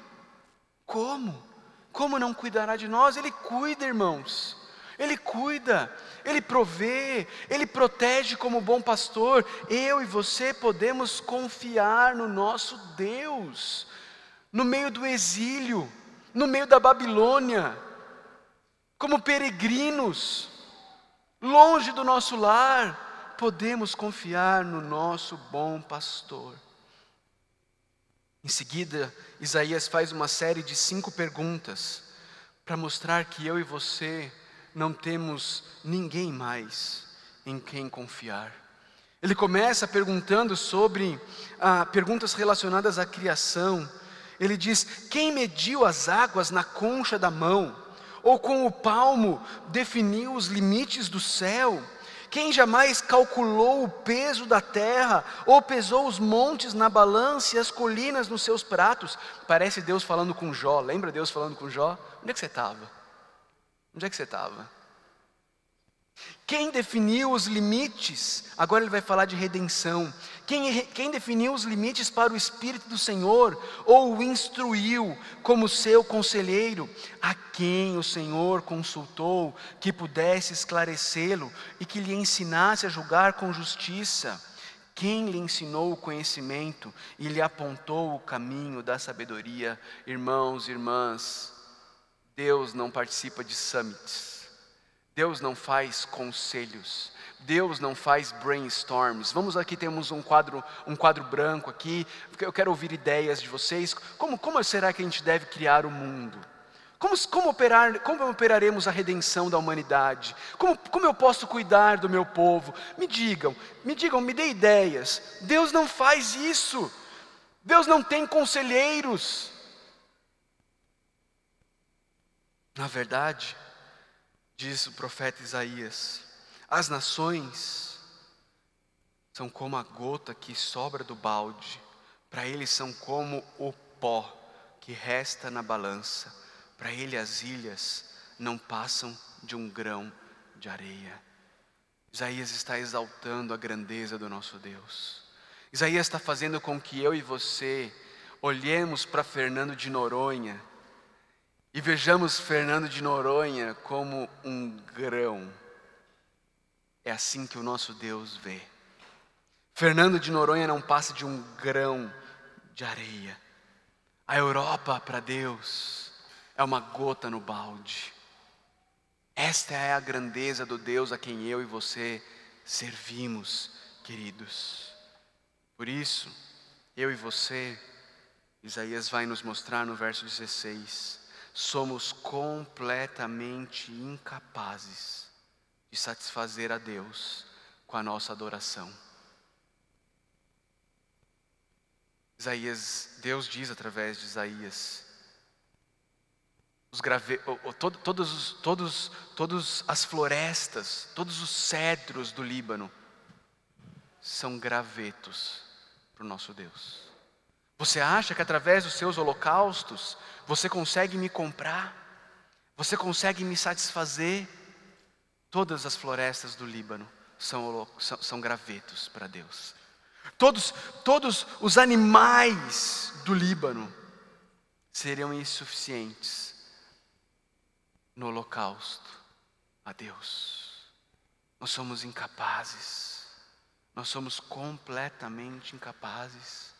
[0.88, 1.44] Como?
[1.92, 3.18] Como não cuidará de nós?
[3.18, 4.63] Ele cuida, irmãos.
[4.98, 5.92] Ele cuida,
[6.24, 9.46] Ele provê, Ele protege como bom pastor.
[9.70, 13.88] Eu e você podemos confiar no nosso Deus,
[14.52, 15.92] no meio do exílio,
[16.34, 17.78] no meio da Babilônia,
[18.98, 20.50] como peregrinos,
[21.42, 26.56] longe do nosso lar, podemos confiar no nosso bom pastor.
[28.44, 32.04] Em seguida, Isaías faz uma série de cinco perguntas
[32.66, 34.32] para mostrar que eu e você
[34.74, 37.06] não temos ninguém mais
[37.46, 38.52] em quem confiar.
[39.22, 41.20] Ele começa perguntando sobre
[41.60, 43.90] ah, perguntas relacionadas à criação.
[44.40, 47.76] Ele diz: Quem mediu as águas na concha da mão?
[48.22, 51.82] Ou com o palmo definiu os limites do céu?
[52.30, 57.70] Quem jamais calculou o peso da terra, ou pesou os montes na balança e as
[57.70, 59.20] colinas nos seus pratos?
[59.48, 61.98] Parece Deus falando com Jó, lembra Deus falando com Jó?
[62.22, 63.03] Onde é que você estava?
[63.96, 64.70] Onde é que você estava?
[66.46, 68.46] Quem definiu os limites?
[68.58, 70.14] Agora ele vai falar de redenção.
[70.46, 76.04] Quem, quem, definiu os limites para o Espírito do Senhor, ou o instruiu como seu
[76.04, 76.90] conselheiro?
[77.22, 83.54] A quem o Senhor consultou que pudesse esclarecê-lo e que lhe ensinasse a julgar com
[83.54, 84.42] justiça?
[84.94, 89.80] Quem lhe ensinou o conhecimento e lhe apontou o caminho da sabedoria?
[90.06, 91.53] Irmãos e irmãs,
[92.36, 94.50] Deus não participa de summits,
[95.16, 99.32] Deus não faz conselhos, Deus não faz brainstorms.
[99.32, 102.08] Vamos aqui temos um quadro, um quadro branco aqui.
[102.40, 103.94] Eu quero ouvir ideias de vocês.
[104.18, 106.40] Como, como será que a gente deve criar o mundo?
[106.98, 110.36] Como, como, operar, como operaremos a redenção da humanidade?
[110.58, 112.74] Como, como eu posso cuidar do meu povo?
[112.98, 115.22] Me digam, me digam, me dê ideias.
[115.42, 116.92] Deus não faz isso.
[117.64, 119.53] Deus não tem conselheiros.
[122.76, 123.56] Na verdade,
[124.58, 126.22] diz o profeta Isaías,
[126.68, 128.00] as nações
[129.32, 131.80] são como a gota que sobra do balde,
[132.30, 134.36] para eles são como o pó
[134.82, 136.34] que resta na balança,
[136.78, 138.06] para ele as ilhas
[138.40, 140.12] não passam de um grão
[140.56, 141.22] de areia.
[142.12, 145.24] Isaías está exaltando a grandeza do nosso Deus.
[145.72, 147.94] Isaías está fazendo com que eu e você
[148.42, 150.60] olhemos para Fernando de Noronha
[151.74, 155.52] e vejamos Fernando de Noronha como um grão.
[157.04, 158.62] É assim que o nosso Deus vê.
[159.74, 162.14] Fernando de Noronha não passa de um grão
[162.76, 163.36] de areia.
[164.28, 166.12] A Europa para Deus
[166.56, 168.14] é uma gota no balde.
[169.36, 172.24] Esta é a grandeza do Deus a quem eu e você
[172.64, 173.72] servimos,
[174.04, 174.94] queridos.
[175.76, 176.32] Por isso,
[176.96, 177.78] eu e você,
[178.62, 181.23] Isaías vai nos mostrar no verso 16
[181.54, 185.28] somos completamente incapazes
[185.92, 187.46] de satisfazer a Deus
[187.86, 188.92] com a nossa adoração.
[192.40, 195.06] Isaías, Deus diz através de Isaías,
[197.02, 197.40] grave,
[197.80, 202.92] todo, todos, todos, todos as florestas, todos os cedros do Líbano
[204.22, 205.62] são gravetos
[206.14, 207.13] para o nosso Deus.
[207.84, 210.18] Você acha que através dos seus holocaustos
[210.48, 211.94] você consegue me comprar?
[212.78, 214.48] Você consegue me satisfazer?
[215.52, 217.06] Todas as florestas do Líbano
[217.38, 219.76] são, são, são gravetos para Deus.
[220.38, 223.94] Todos, todos os animais do Líbano
[224.94, 226.56] seriam insuficientes
[228.16, 229.12] no holocausto
[229.84, 230.88] a Deus.
[231.60, 233.28] Nós somos incapazes,
[233.94, 236.73] nós somos completamente incapazes.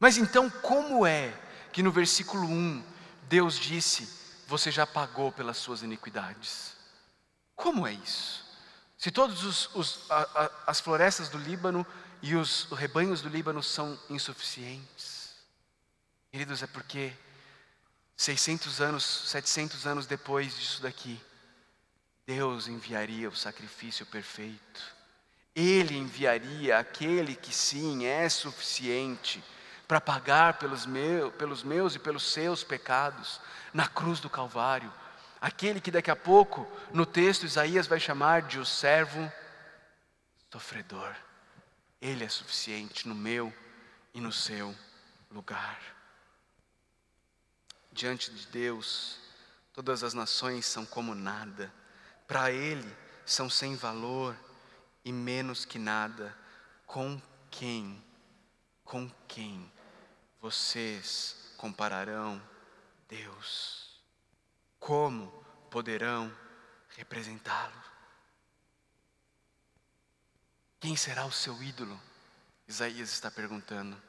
[0.00, 1.30] Mas então, como é
[1.70, 2.82] que no versículo 1
[3.28, 4.08] Deus disse:
[4.48, 6.74] Você já pagou pelas suas iniquidades?
[7.54, 8.42] Como é isso?
[8.96, 9.68] Se todas
[10.66, 11.86] as florestas do Líbano
[12.22, 15.34] e os rebanhos do Líbano são insuficientes,
[16.32, 17.12] queridos, é porque
[18.16, 21.20] 600 anos, 700 anos depois disso daqui,
[22.26, 24.96] Deus enviaria o sacrifício perfeito.
[25.54, 29.42] Ele enviaria aquele que sim é suficiente
[29.90, 33.40] para pagar pelos, meu, pelos meus e pelos seus pecados
[33.74, 34.92] na cruz do Calvário.
[35.40, 39.28] Aquele que daqui a pouco, no texto, Isaías vai chamar de o servo
[40.48, 41.12] sofredor.
[42.00, 43.52] Ele é suficiente no meu
[44.14, 44.72] e no seu
[45.28, 45.80] lugar.
[47.90, 49.18] Diante de Deus,
[49.72, 51.74] todas as nações são como nada,
[52.28, 54.36] para Ele são sem valor
[55.04, 56.32] e menos que nada.
[56.86, 58.00] Com quem,
[58.84, 59.68] com quem
[60.40, 62.40] vocês compararão
[63.08, 64.00] Deus?
[64.78, 65.28] Como
[65.70, 66.32] poderão
[66.96, 67.90] representá-lo?
[70.80, 72.00] Quem será o seu ídolo?
[72.66, 74.00] Isaías está perguntando.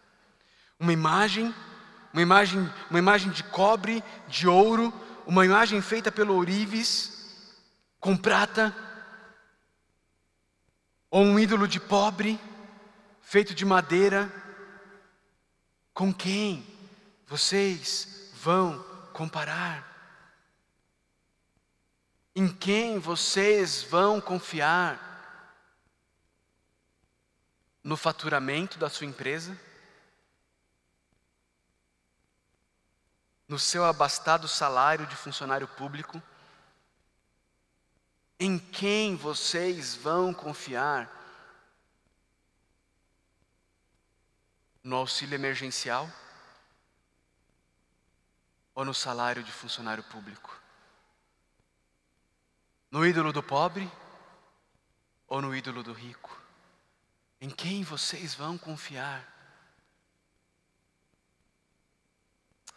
[0.80, 1.54] Uma imagem,
[2.14, 4.94] uma imagem, uma imagem de cobre, de ouro,
[5.26, 7.36] uma imagem feita pelo ourives,
[8.00, 8.74] com prata,
[11.10, 12.40] ou um ídolo de pobre,
[13.22, 14.32] feito de madeira,
[16.02, 16.66] com quem
[17.28, 18.84] vocês vão
[19.14, 19.88] comparar?
[22.36, 25.00] Em quem vocês vão confiar?
[27.84, 29.56] No faturamento da sua empresa?
[33.48, 36.20] No seu abastado salário de funcionário público?
[38.40, 41.21] Em quem vocês vão confiar?
[44.84, 46.10] No auxílio emergencial
[48.74, 50.60] ou no salário de funcionário público?
[52.90, 53.90] No ídolo do pobre
[55.28, 56.40] ou no ídolo do rico?
[57.40, 59.28] Em quem vocês vão confiar?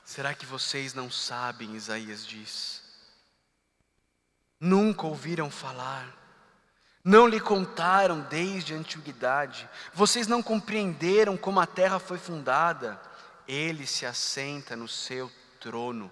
[0.05, 2.83] Será que vocês não sabem, Isaías diz?
[4.61, 6.24] Nunca ouviram falar
[7.05, 12.99] não lhe contaram desde a antiguidade, vocês não compreenderam como a terra foi fundada.
[13.47, 16.11] Ele se assenta no seu trono,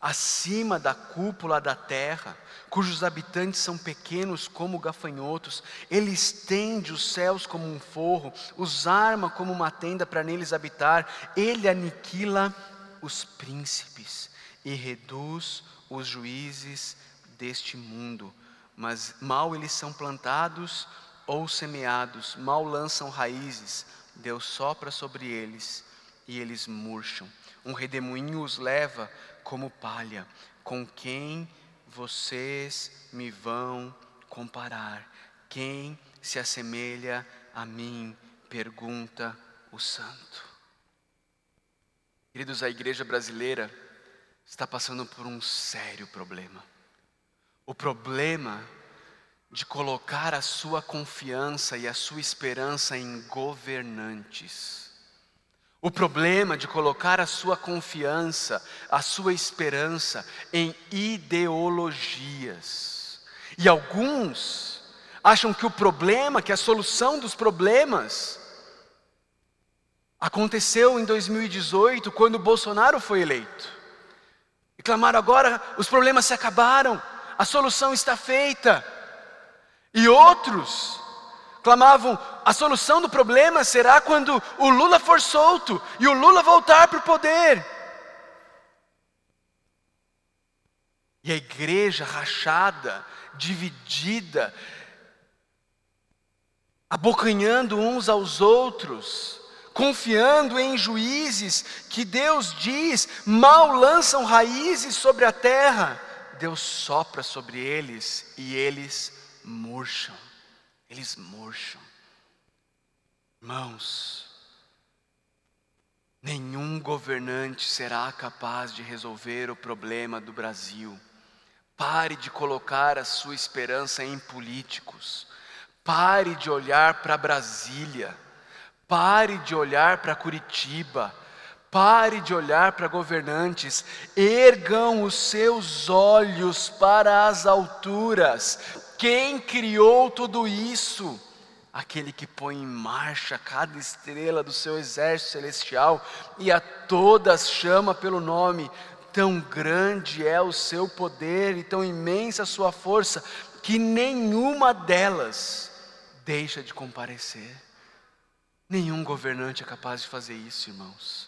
[0.00, 2.36] acima da cúpula da terra,
[2.68, 5.62] cujos habitantes são pequenos como gafanhotos.
[5.88, 11.08] Ele estende os céus como um forro, os arma como uma tenda para neles habitar.
[11.36, 12.52] Ele aniquila
[13.00, 14.28] os príncipes
[14.64, 16.96] e reduz os juízes
[17.38, 18.34] deste mundo
[18.76, 20.86] mas mal eles são plantados
[21.26, 25.82] ou semeados, mal lançam raízes, Deus sopra sobre eles
[26.28, 27.28] e eles murcham.
[27.64, 29.10] Um redemoinho os leva
[29.42, 30.26] como palha.
[30.62, 31.48] Com quem
[31.88, 33.94] vocês me vão
[34.28, 35.10] comparar?
[35.48, 38.16] Quem se assemelha a mim?
[38.48, 39.36] Pergunta
[39.72, 40.44] o santo.
[42.32, 43.70] Queridos, a igreja brasileira
[44.44, 46.75] está passando por um sério problema
[47.66, 48.62] o problema
[49.50, 54.86] de colocar a sua confiança e a sua esperança em governantes.
[55.82, 62.06] O problema de colocar a sua confiança, a sua esperança em ideologias.
[63.58, 64.80] E alguns
[65.22, 68.38] acham que o problema, que a solução dos problemas,
[70.20, 73.74] aconteceu em 2018, quando Bolsonaro foi eleito.
[74.78, 77.02] E clamaram agora, os problemas se acabaram
[77.38, 78.84] a solução está feita.
[79.92, 81.00] E outros
[81.62, 86.88] clamavam: a solução do problema será quando o Lula for solto e o Lula voltar
[86.88, 87.64] para o poder.
[91.24, 94.54] E a igreja rachada, dividida,
[96.88, 99.40] abocanhando uns aos outros,
[99.74, 106.00] confiando em juízes que Deus diz mal lançam raízes sobre a terra.
[106.38, 109.12] Deus sopra sobre eles e eles
[109.44, 110.14] murcham.
[110.88, 111.80] Eles murcham.
[113.42, 114.26] Irmãos,
[116.22, 120.98] nenhum governante será capaz de resolver o problema do Brasil.
[121.76, 125.26] Pare de colocar a sua esperança em políticos.
[125.84, 128.16] Pare de olhar para Brasília.
[128.88, 131.14] Pare de olhar para Curitiba.
[131.70, 133.84] Pare de olhar para governantes.
[134.16, 138.58] Ergam os seus olhos para as alturas.
[138.98, 141.20] Quem criou tudo isso?
[141.72, 146.02] Aquele que põe em marcha cada estrela do seu exército celestial
[146.38, 148.70] e a todas chama pelo nome.
[149.12, 153.22] Tão grande é o seu poder e tão imensa a sua força,
[153.62, 155.70] que nenhuma delas
[156.24, 157.54] deixa de comparecer.
[158.68, 161.25] Nenhum governante é capaz de fazer isso, irmãos.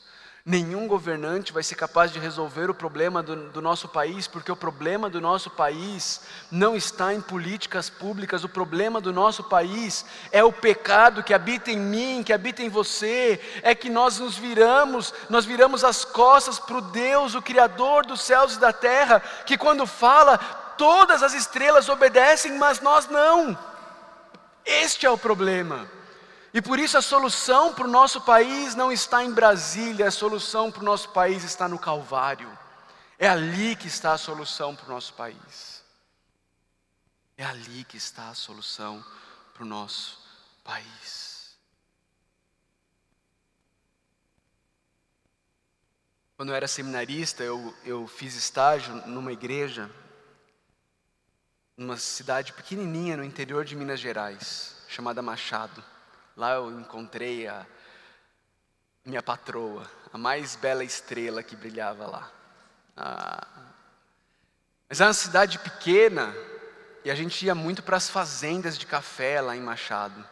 [0.51, 4.57] Nenhum governante vai ser capaz de resolver o problema do, do, nosso país, porque o
[4.57, 10.43] problema do nosso país não está em políticas públicas, o problema do nosso país é
[10.43, 15.13] o pecado que habita em mim, que habita em você, é que nós nos viramos,
[15.29, 19.59] nós viramos as costas para o Deus, o Criador dos céus e da terra, que
[19.59, 20.39] quando fala,
[20.79, 23.55] todas as estrelas obedecem, mas nós não.
[24.65, 25.98] Este é o problema.
[26.53, 30.71] E por isso a solução para o nosso país não está em Brasília, a solução
[30.71, 32.51] para o nosso país está no Calvário.
[33.19, 35.83] É ali que está a solução para o nosso país.
[37.37, 39.05] É ali que está a solução
[39.53, 40.19] para o nosso
[40.65, 41.57] país.
[46.37, 49.91] Quando eu era seminarista, eu, eu fiz estágio numa igreja,
[51.77, 55.83] numa cidade pequenininha no interior de Minas Gerais, chamada Machado.
[56.39, 57.67] Lá eu encontrei a
[59.05, 62.33] minha patroa, a mais bela estrela que brilhava lá.
[62.97, 63.45] Ah,
[64.89, 66.33] mas é uma cidade pequena
[67.05, 70.25] e a gente ia muito para as fazendas de café lá em Machado.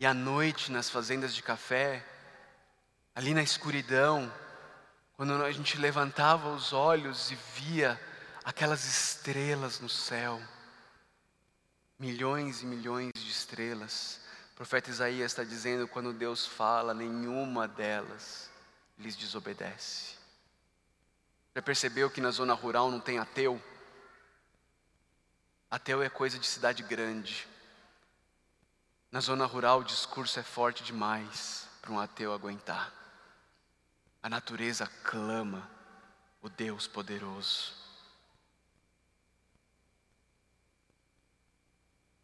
[0.00, 2.04] E à noite, nas fazendas de café,
[3.14, 4.28] ali na escuridão,
[5.16, 7.96] quando a gente levantava os olhos e via
[8.44, 10.42] aquelas estrelas no céu,
[11.96, 14.20] milhões e milhões de estrelas,
[14.52, 18.50] o profeta Isaías está dizendo: quando Deus fala, nenhuma delas
[18.98, 20.14] lhes desobedece.
[21.54, 23.60] Já percebeu que na zona rural não tem ateu?
[25.70, 27.48] Ateu é coisa de cidade grande.
[29.10, 32.92] Na zona rural o discurso é forte demais para um ateu aguentar.
[34.22, 35.68] A natureza clama
[36.42, 37.81] o Deus poderoso.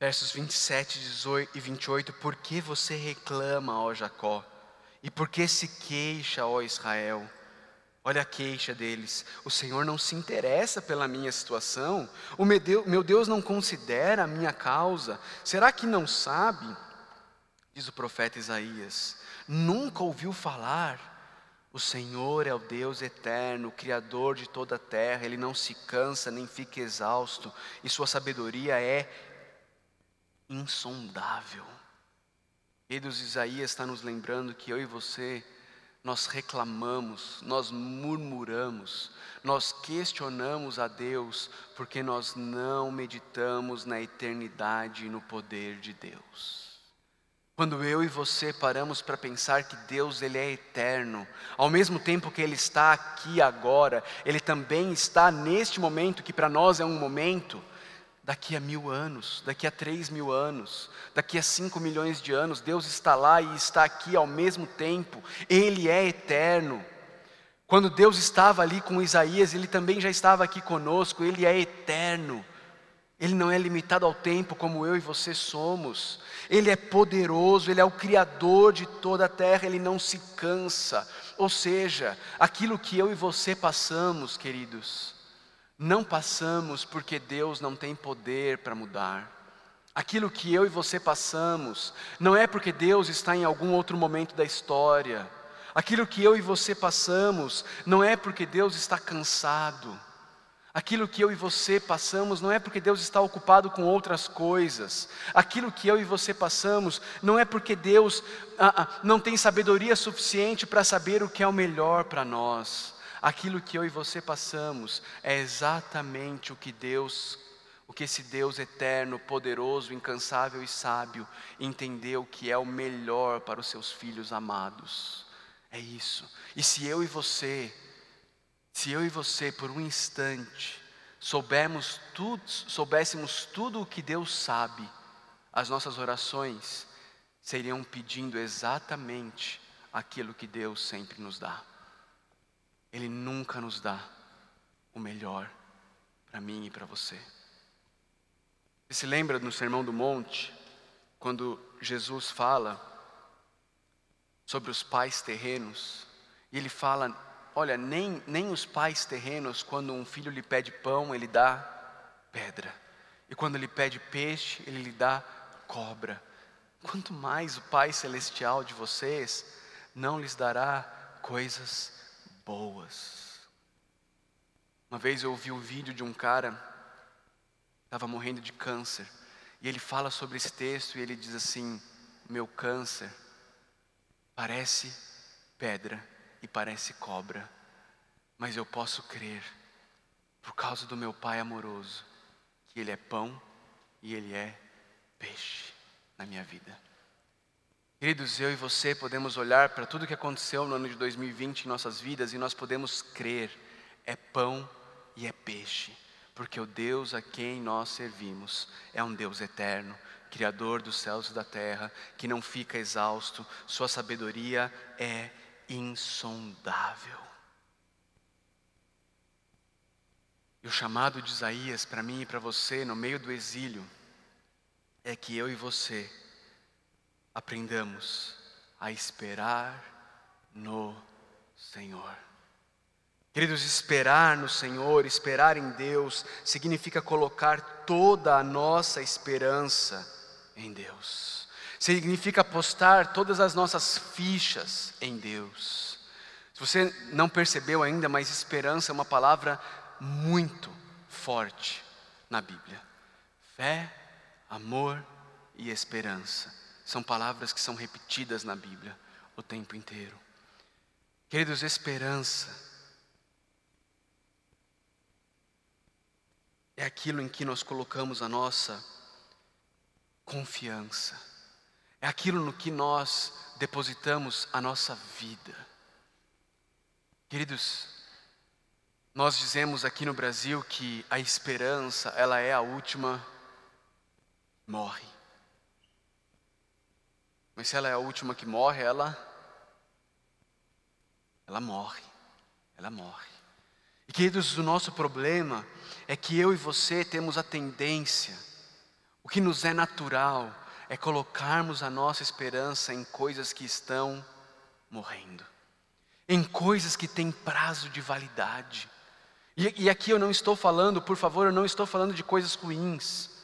[0.01, 1.01] Versos 27
[1.55, 4.45] e 28, por que você reclama, ó Jacó?
[5.03, 7.29] E por que se queixa, ó Israel?
[8.05, 9.27] Olha a queixa deles.
[9.45, 12.09] O Senhor não se interessa pela minha situação?
[12.37, 15.21] O meu Deus não considera a minha causa?
[15.45, 16.77] Será que não sabe?
[17.75, 19.17] Diz o profeta Isaías.
[19.49, 21.17] Nunca ouviu falar?
[21.73, 26.31] O Senhor é o Deus eterno, Criador de toda a terra, Ele não se cansa
[26.31, 27.53] nem fica exausto,
[27.85, 29.09] e Sua sabedoria é
[30.49, 31.65] insondável.
[32.89, 35.45] Deus Isaías está nos lembrando que eu e você,
[36.03, 39.11] nós reclamamos, nós murmuramos,
[39.45, 46.69] nós questionamos a Deus, porque nós não meditamos na eternidade e no poder de Deus.
[47.59, 51.27] Quando eu e você paramos para pensar que Deus ele é eterno,
[51.57, 56.49] ao mesmo tempo que Ele está aqui agora, Ele também está neste momento que para
[56.49, 57.61] nós é um momento,
[58.29, 62.61] daqui a mil anos, daqui a três mil anos, daqui a cinco milhões de anos,
[62.61, 66.85] Deus está lá e está aqui ao mesmo tempo, Ele é eterno.
[67.67, 72.45] Quando Deus estava ali com Isaías, Ele também já estava aqui conosco, Ele é eterno.
[73.19, 76.21] Ele não é limitado ao tempo como eu e você somos.
[76.51, 81.09] Ele é poderoso, Ele é o Criador de toda a terra, Ele não se cansa.
[81.39, 85.15] Ou seja, aquilo que eu e você passamos, queridos,
[85.79, 89.31] não passamos porque Deus não tem poder para mudar.
[89.95, 94.35] Aquilo que eu e você passamos, não é porque Deus está em algum outro momento
[94.35, 95.29] da história.
[95.75, 99.99] Aquilo que eu e você passamos, não é porque Deus está cansado.
[100.75, 105.09] Aquilo que eu e você passamos não é porque Deus está ocupado com outras coisas.
[105.35, 108.23] Aquilo que eu e você passamos não é porque Deus
[108.59, 112.95] ah, ah, não tem sabedoria suficiente para saber o que é o melhor para nós.
[113.21, 117.39] Aquilo que eu e você passamos é exatamente o que Deus,
[117.87, 121.27] o que esse Deus eterno, poderoso, incansável e sábio
[121.59, 125.27] entendeu que é o melhor para os seus filhos amados.
[125.71, 126.31] É isso.
[126.57, 127.75] E se eu e você,
[128.73, 130.81] se eu e você por um instante
[132.15, 134.89] tudo, soubéssemos tudo o que Deus sabe,
[135.53, 136.87] as nossas orações
[137.43, 139.61] seriam pedindo exatamente
[139.93, 141.63] aquilo que Deus sempre nos dá.
[142.93, 144.03] Ele nunca nos dá
[144.95, 145.51] o melhor.
[146.31, 147.19] para mim e para você.
[148.87, 150.55] Você se lembra no Sermão do Monte,
[151.19, 152.81] quando Jesus fala
[154.45, 156.07] sobre os pais terrenos,
[156.53, 157.15] e ele fala:
[157.55, 161.57] olha, nem, nem os pais terrenos, quando um filho lhe pede pão, ele dá
[162.31, 162.75] pedra,
[163.29, 165.23] e quando ele pede peixe, ele lhe dá
[165.67, 166.23] cobra.
[166.83, 169.45] Quanto mais o Pai Celestial de vocês
[169.95, 170.83] não lhes dará
[171.21, 171.98] coisas
[172.49, 173.47] boas.
[174.91, 176.59] Uma vez eu ouvi um vídeo de um cara,
[177.85, 179.07] estava morrendo de câncer,
[179.61, 181.79] e ele fala sobre esse texto e ele diz assim:
[182.27, 183.15] Meu câncer
[184.35, 184.91] parece
[185.59, 186.03] pedra
[186.41, 187.47] e parece cobra,
[188.39, 189.45] mas eu posso crer,
[190.41, 192.03] por causa do meu Pai amoroso,
[192.69, 193.39] que Ele é pão
[194.01, 194.59] e Ele é
[195.19, 195.75] peixe
[196.17, 196.88] na minha vida.
[198.01, 201.69] Queridos, eu e você podemos olhar para tudo que aconteceu no ano de 2020 em
[201.69, 203.51] nossas vidas e nós podemos crer,
[204.07, 204.71] é pão
[205.17, 205.93] e é peixe,
[206.33, 209.99] porque o Deus a quem nós servimos é um Deus eterno,
[210.31, 215.31] Criador dos céus e da terra, que não fica exausto, Sua sabedoria é
[215.69, 217.19] insondável.
[220.63, 223.85] E o chamado de Isaías para mim e para você, no meio do exílio,
[225.03, 226.09] é que eu e você
[227.39, 228.35] aprendamos
[228.81, 229.81] a esperar
[230.53, 230.93] no
[231.57, 232.13] Senhor.
[233.33, 240.05] Queridos, esperar no Senhor, esperar em Deus, significa colocar toda a nossa esperança
[240.57, 241.47] em Deus,
[241.79, 246.01] significa apostar todas as nossas fichas em Deus.
[246.53, 249.61] Se você não percebeu ainda, mas esperança é uma palavra
[250.01, 250.73] muito
[251.09, 251.85] forte
[252.29, 252.83] na Bíblia.
[253.57, 253.95] Fé,
[254.51, 255.01] amor
[255.55, 256.59] e esperança
[256.89, 258.99] são palavras que são repetidas na Bíblia
[259.37, 260.19] o tempo inteiro.
[261.29, 262.49] Queridos, esperança
[266.79, 268.83] é aquilo em que nós colocamos a nossa
[270.25, 271.21] confiança,
[272.01, 275.55] é aquilo no que nós depositamos a nossa vida.
[277.29, 277.87] Queridos,
[279.15, 283.23] nós dizemos aqui no Brasil que a esperança, ela é a última
[284.67, 285.08] morre.
[287.59, 289.19] Mas se ela é a última que morre, ela
[291.45, 292.01] ela morre.
[292.77, 293.27] Ela morre.
[294.07, 295.67] E queridos, o nosso problema
[296.07, 298.39] é que eu e você temos a tendência,
[299.25, 300.55] o que nos é natural,
[300.89, 304.25] é colocarmos a nossa esperança em coisas que estão
[304.89, 305.45] morrendo,
[306.29, 308.89] em coisas que têm prazo de validade.
[309.57, 312.55] E, e aqui eu não estou falando, por favor, eu não estou falando de coisas
[312.55, 313.37] ruins.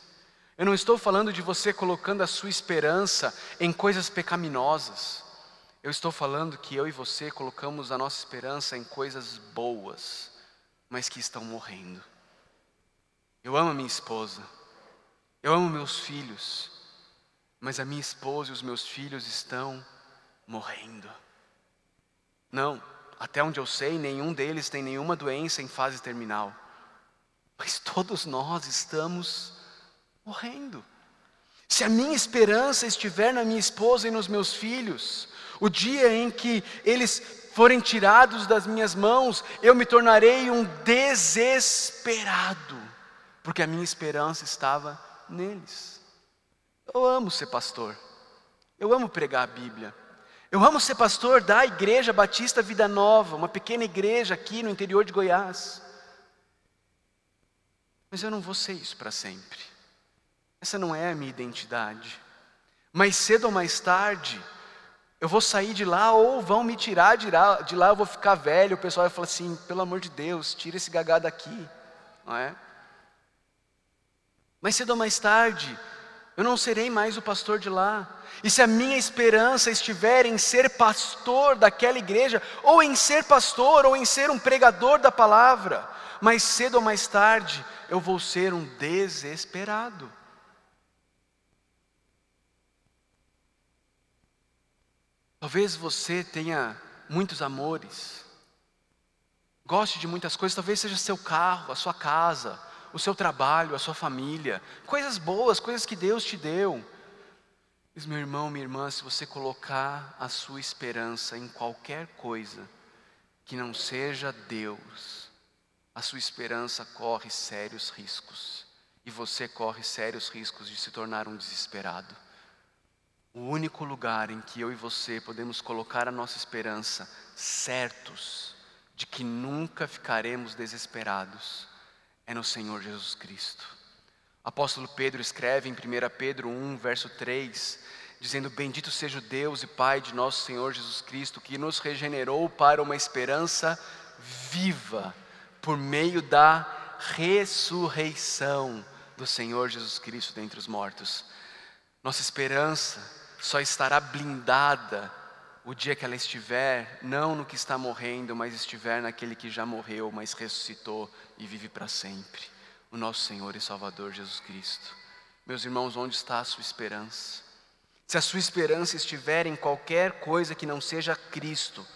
[0.57, 5.25] Eu não estou falando de você colocando a sua esperança em coisas pecaminosas.
[5.83, 10.31] Eu estou falando que eu e você colocamos a nossa esperança em coisas boas,
[10.89, 12.03] mas que estão morrendo.
[13.43, 14.43] Eu amo a minha esposa,
[15.43, 16.71] eu amo meus filhos,
[17.61, 19.85] mas a minha esposa e os meus filhos estão
[20.47, 21.11] morrendo.
[22.51, 22.81] Não,
[23.19, 26.55] até onde eu sei, nenhum deles tem nenhuma doença em fase terminal,
[27.59, 29.54] mas todos nós estamos morrendo.
[31.69, 35.29] Se a minha esperança estiver na minha esposa e nos meus filhos,
[35.61, 42.77] o dia em que eles forem tirados das minhas mãos, eu me tornarei um desesperado,
[43.43, 46.01] porque a minha esperança estava neles.
[46.93, 47.97] Eu amo ser pastor,
[48.79, 49.95] eu amo pregar a Bíblia,
[50.51, 55.05] eu amo ser pastor da Igreja Batista Vida Nova, uma pequena igreja aqui no interior
[55.05, 55.83] de Goiás.
[58.11, 59.74] Mas eu não vou ser isso para sempre.
[60.65, 62.19] Essa não é a minha identidade.
[62.91, 64.43] Mais cedo ou mais tarde,
[65.21, 68.07] eu vou sair de lá ou vão me tirar de lá, de lá eu vou
[68.07, 71.69] ficar velho, o pessoal vai falar assim, pelo amor de Deus, tira esse gagá daqui,
[72.25, 72.55] não é?
[74.59, 75.79] Mais cedo ou mais tarde,
[76.35, 78.09] eu não serei mais o pastor de lá.
[78.43, 83.85] E se a minha esperança estiver em ser pastor daquela igreja, ou em ser pastor,
[83.85, 85.87] ou em ser um pregador da palavra,
[86.23, 90.11] mais cedo ou mais tarde, eu vou ser um desesperado.
[95.45, 96.75] Talvez você tenha
[97.07, 98.25] muitos amores,
[99.67, 102.59] goste de muitas coisas, talvez seja seu carro, a sua casa,
[102.95, 106.83] o seu trabalho, a sua família, coisas boas, coisas que Deus te deu.
[107.95, 112.67] Mas, meu irmão, minha irmã, se você colocar a sua esperança em qualquer coisa
[113.45, 115.29] que não seja Deus,
[115.95, 118.65] a sua esperança corre sérios riscos,
[119.05, 122.24] e você corre sérios riscos de se tornar um desesperado.
[123.37, 128.55] O único lugar em que eu e você podemos colocar a nossa esperança, certos
[128.95, 131.67] de que nunca ficaremos desesperados,
[132.29, 133.67] é no Senhor Jesus Cristo.
[134.45, 135.77] Apóstolo Pedro escreve em 1
[136.17, 137.81] Pedro 1, verso 3,
[138.21, 142.49] dizendo: Bendito seja o Deus e Pai de nosso Senhor Jesus Cristo, que nos regenerou
[142.49, 143.77] para uma esperança
[144.49, 145.13] viva,
[145.61, 151.25] por meio da ressurreição do Senhor Jesus Cristo dentre os mortos.
[152.01, 155.13] Nossa esperança só estará blindada
[155.67, 159.67] o dia que ela estiver, não no que está morrendo, mas estiver naquele que já
[159.67, 162.41] morreu, mas ressuscitou e vive para sempre,
[162.91, 164.97] o nosso Senhor e Salvador Jesus Cristo.
[165.45, 167.43] Meus irmãos, onde está a sua esperança?
[168.07, 171.87] Se a sua esperança estiver em qualquer coisa que não seja Cristo,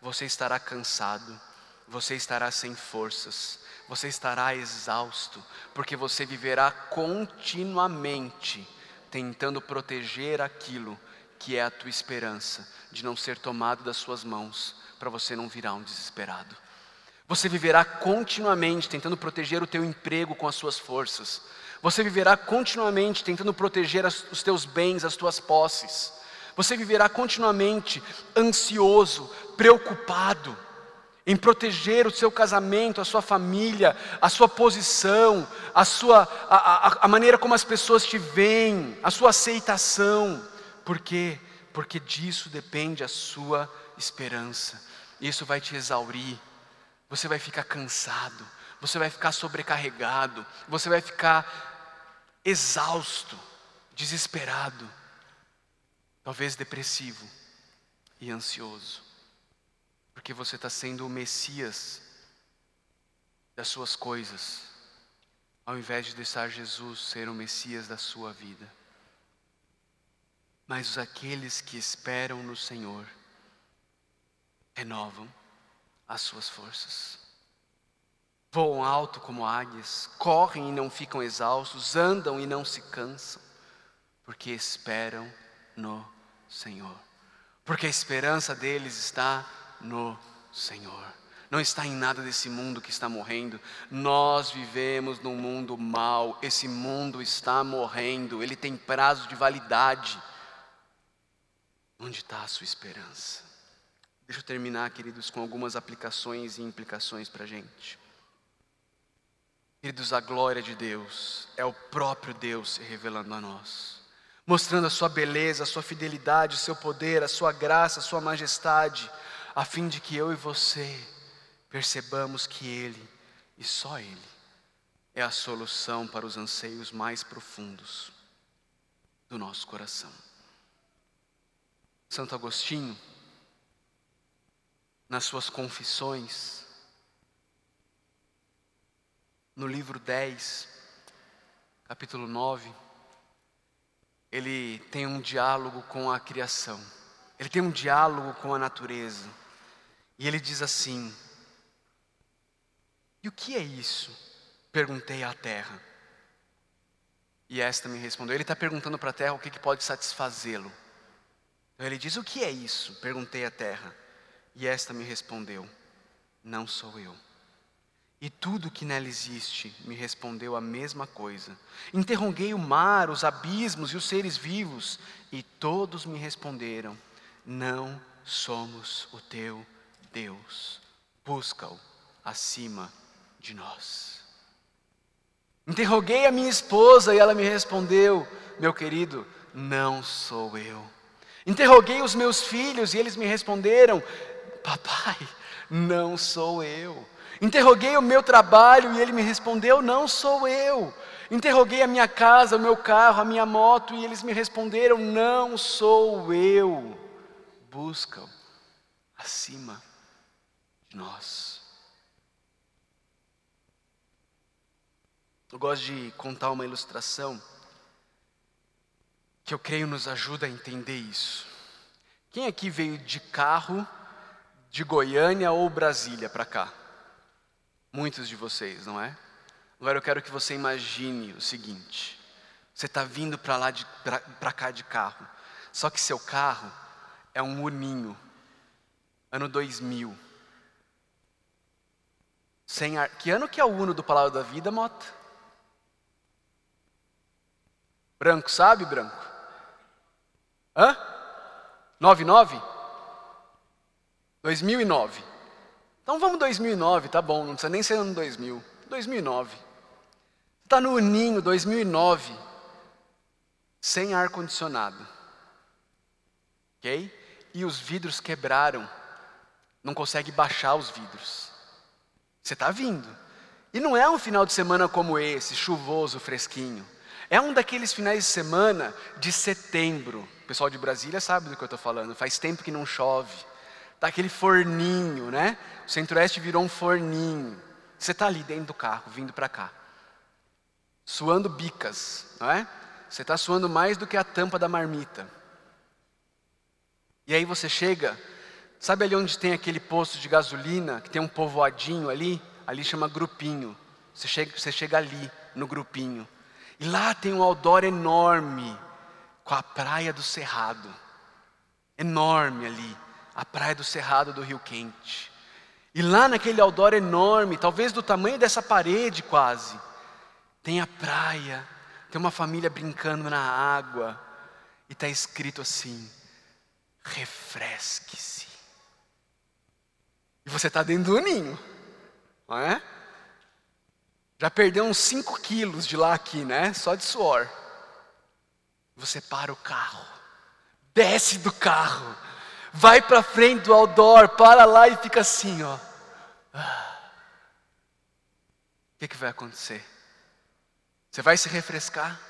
[0.00, 1.40] você estará cansado,
[1.88, 5.44] você estará sem forças, você estará exausto,
[5.74, 8.68] porque você viverá continuamente
[9.12, 10.98] tentando proteger aquilo
[11.38, 15.48] que é a tua esperança, de não ser tomado das suas mãos, para você não
[15.48, 16.56] virar um desesperado.
[17.28, 21.42] Você viverá continuamente tentando proteger o teu emprego com as suas forças.
[21.82, 26.12] Você viverá continuamente tentando proteger as, os teus bens, as tuas posses.
[26.56, 28.02] Você viverá continuamente
[28.34, 30.56] ansioso, preocupado
[31.26, 36.98] em proteger o seu casamento, a sua família, a sua posição, a, sua, a, a,
[37.02, 40.42] a maneira como as pessoas te veem, a sua aceitação.
[40.84, 41.38] Por quê?
[41.72, 44.82] Porque disso depende a sua esperança.
[45.20, 46.36] Isso vai te exaurir,
[47.08, 48.44] você vai ficar cansado,
[48.80, 53.38] você vai ficar sobrecarregado, você vai ficar exausto,
[53.94, 54.90] desesperado,
[56.24, 57.24] talvez depressivo
[58.20, 59.11] e ansioso.
[60.14, 62.02] Porque você está sendo o Messias
[63.54, 64.62] das suas coisas,
[65.64, 68.70] ao invés de deixar Jesus ser o Messias da sua vida.
[70.66, 73.06] Mas aqueles que esperam no Senhor
[74.74, 75.32] renovam
[76.08, 77.18] as suas forças.
[78.50, 83.40] Voam alto como águias, correm e não ficam exaustos, andam e não se cansam,
[84.24, 85.32] porque esperam
[85.74, 86.06] no
[86.48, 86.94] Senhor.
[87.64, 89.46] Porque a esperança deles está
[89.82, 90.18] no
[90.52, 91.12] Senhor.
[91.52, 93.60] Não está em nada desse mundo que está morrendo.
[93.90, 96.38] Nós vivemos num mundo mau.
[96.40, 98.42] Esse mundo está morrendo.
[98.42, 100.18] Ele tem prazo de validade.
[101.98, 103.42] Onde está a sua esperança?
[104.26, 107.98] Deixa eu terminar, queridos, com algumas aplicações e implicações para a gente.
[109.82, 114.00] Queridos, a glória de Deus é o próprio Deus se revelando a nós,
[114.46, 118.22] mostrando a sua beleza, a sua fidelidade, o seu poder, a sua graça, a sua
[118.22, 119.10] majestade
[119.54, 120.98] a fim de que eu e você
[121.68, 123.08] percebamos que Ele,
[123.58, 124.28] e só Ele,
[125.14, 128.10] é a solução para os anseios mais profundos
[129.28, 130.10] do nosso coração.
[132.08, 132.96] Santo Agostinho,
[135.08, 136.64] nas suas confissões,
[139.54, 140.68] no livro 10,
[141.84, 142.74] capítulo 9,
[144.30, 146.82] ele tem um diálogo com a criação,
[147.38, 149.41] ele tem um diálogo com a natureza.
[150.22, 151.12] E ele diz assim:
[153.24, 154.16] E o que é isso?
[154.70, 155.82] Perguntei à terra.
[157.50, 158.36] E esta me respondeu.
[158.36, 160.70] Ele está perguntando para a terra o que, que pode satisfazê-lo.
[161.74, 162.94] Então ele diz: O que é isso?
[163.00, 163.92] Perguntei à terra.
[164.54, 165.68] E esta me respondeu:
[166.44, 167.16] Não sou eu.
[168.20, 171.58] E tudo que nela existe me respondeu a mesma coisa.
[171.92, 175.00] Interroguei o mar, os abismos e os seres vivos,
[175.32, 176.96] e todos me responderam:
[177.44, 179.66] Não somos o teu
[180.12, 180.80] Deus,
[181.24, 181.78] busca-o
[182.22, 182.92] acima
[183.40, 184.20] de nós.
[185.66, 188.28] Interroguei a minha esposa e ela me respondeu:
[188.60, 190.84] Meu querido, não sou eu.
[191.46, 194.02] Interroguei os meus filhos e eles me responderam:
[194.62, 195.16] Papai,
[195.70, 197.06] não sou eu.
[197.40, 200.92] Interroguei o meu trabalho e ele me respondeu: Não sou eu.
[201.30, 205.56] Interroguei a minha casa, o meu carro, a minha moto e eles me responderam: Não
[205.56, 206.98] sou eu.
[207.70, 208.28] Busca-o
[209.16, 209.91] acima
[210.96, 211.60] nós.
[215.52, 217.40] Eu gosto de contar uma ilustração
[219.44, 221.46] que eu creio nos ajuda a entender isso.
[222.30, 223.86] Quem aqui veio de carro
[224.70, 226.72] de Goiânia ou Brasília para cá?
[227.92, 229.14] Muitos de vocês, não é?
[229.78, 232.18] Agora eu quero que você imagine o seguinte:
[232.72, 233.72] você está vindo para lá
[234.40, 235.28] para cá de carro,
[235.70, 236.72] só que seu carro
[237.34, 238.16] é um uninho,
[239.30, 240.31] ano 2000.
[242.72, 243.10] Sem ar...
[243.10, 245.04] Que ano que é o Uno do Palavra da Vida, Mota?
[248.18, 249.14] Branco, sabe, Branco?
[250.74, 250.96] Hã?
[252.00, 252.58] 99?
[254.42, 255.22] 2009.
[256.02, 258.64] Então vamos 2009, tá bom, não precisa nem ser ano 2000.
[258.88, 259.54] 2009.
[260.64, 262.34] Está no Ninho 2009,
[263.82, 265.06] sem ar condicionado,
[266.78, 267.50] ok?
[267.52, 268.88] E os vidros quebraram,
[269.84, 271.51] não consegue baixar os vidros.
[272.42, 273.08] Você está vindo.
[273.72, 276.86] E não é um final de semana como esse, chuvoso, fresquinho.
[277.30, 280.28] É um daqueles finais de semana de setembro.
[280.44, 282.14] O pessoal de Brasília sabe do que eu estou falando.
[282.14, 283.32] Faz tempo que não chove.
[283.98, 285.56] Tá aquele forninho, né?
[285.86, 287.58] O Centro-Oeste virou um forninho.
[288.02, 289.70] Você está ali dentro do carro, vindo para cá,
[291.04, 292.66] suando bicas, não é?
[293.08, 295.24] Você está suando mais do que a tampa da marmita.
[297.28, 298.18] E aí você chega,
[298.82, 302.42] sabe ali onde tem aquele posto de gasolina, que tem um povoadinho ali?
[302.66, 303.76] Ali chama grupinho.
[304.12, 306.26] Você chega, você chega ali, no grupinho.
[306.80, 308.76] E lá tem um outdoor enorme,
[309.44, 310.92] com a praia do Cerrado.
[311.96, 312.96] Enorme ali,
[313.36, 315.30] a praia do Cerrado do Rio Quente.
[315.94, 319.78] E lá naquele outdoor enorme, talvez do tamanho dessa parede quase,
[320.60, 321.64] tem a praia,
[322.10, 324.20] tem uma família brincando na água,
[324.88, 326.10] e está escrito assim:
[327.04, 328.31] refresque-se.
[330.44, 331.58] E você está dentro do ninho,
[332.48, 332.82] não é?
[334.38, 336.74] Já perdeu uns 5 quilos de lá aqui, né?
[336.74, 337.48] Só de suor.
[338.96, 340.04] Você para o carro,
[340.92, 342.16] desce do carro,
[342.72, 345.78] vai para frente do outdoor, para lá e fica assim, ó.
[346.54, 346.58] O
[348.98, 349.84] que, que vai acontecer?
[351.10, 352.20] Você vai se refrescar?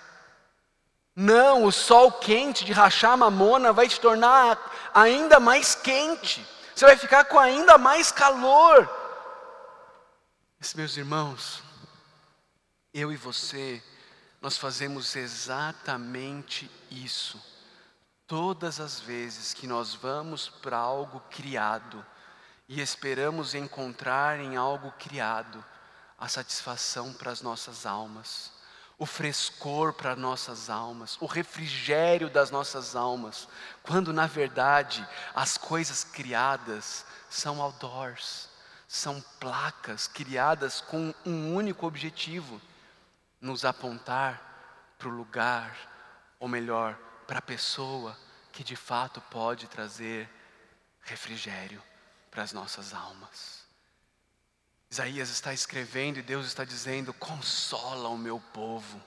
[1.15, 4.59] Não, o sol quente de rachar a mamona vai te tornar
[4.95, 6.47] ainda mais quente.
[6.83, 8.91] Você vai ficar com ainda mais calor.
[10.75, 11.63] Meus irmãos,
[12.93, 13.81] eu e você,
[14.41, 17.41] nós fazemos exatamente isso.
[18.27, 22.05] Todas as vezes que nós vamos para algo criado
[22.69, 25.65] e esperamos encontrar em algo criado
[26.19, 28.51] a satisfação para as nossas almas,
[29.03, 33.49] o frescor para nossas almas, o refrigério das nossas almas,
[33.83, 38.49] quando na verdade as coisas criadas são outdoors,
[38.87, 42.63] são placas criadas com um único objetivo
[43.41, 45.77] nos apontar para o lugar,
[46.39, 46.97] ou melhor,
[47.27, 48.17] para a pessoa
[48.53, 50.31] que de fato pode trazer
[51.01, 51.83] refrigério
[52.31, 53.62] para as nossas almas.
[54.93, 59.01] Isaías está escrevendo e Deus está dizendo: consola o meu povo,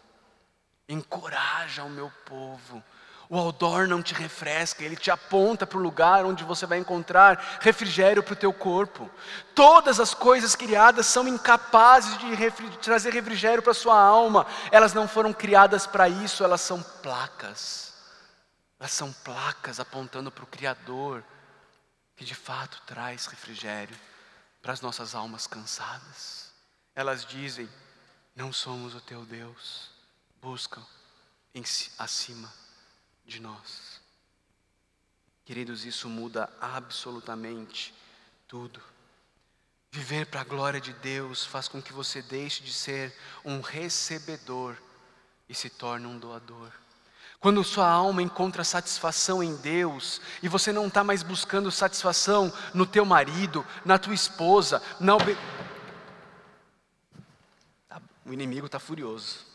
[0.90, 2.84] encoraja o meu povo,
[3.30, 7.60] o outdoor não te refresca, ele te aponta para o lugar onde você vai encontrar
[7.62, 9.08] refrigério para o teu corpo.
[9.54, 14.48] Todas as coisas criadas são incapazes de, refri de trazer refrigério para a sua alma.
[14.72, 17.94] Elas não foram criadas para isso, elas são placas.
[18.80, 21.24] Elas são placas apontando para o Criador,
[22.16, 23.96] que de fato traz refrigério
[24.66, 26.52] para as nossas almas cansadas.
[26.96, 27.70] Elas dizem:
[28.36, 29.92] Não somos o teu Deus.
[30.42, 30.84] Buscam
[31.54, 31.64] em
[32.00, 32.52] acima
[33.24, 34.02] de nós.
[35.46, 37.94] Queridos, isso muda absolutamente
[38.48, 38.82] tudo.
[39.92, 44.76] Viver para a glória de Deus faz com que você deixe de ser um recebedor
[45.48, 46.72] e se torne um doador.
[47.46, 52.88] Quando sua alma encontra satisfação em Deus e você não está mais buscando satisfação no
[52.88, 55.38] teu marido, na tua esposa, na obe...
[57.88, 59.46] Tá, o inimigo está furioso.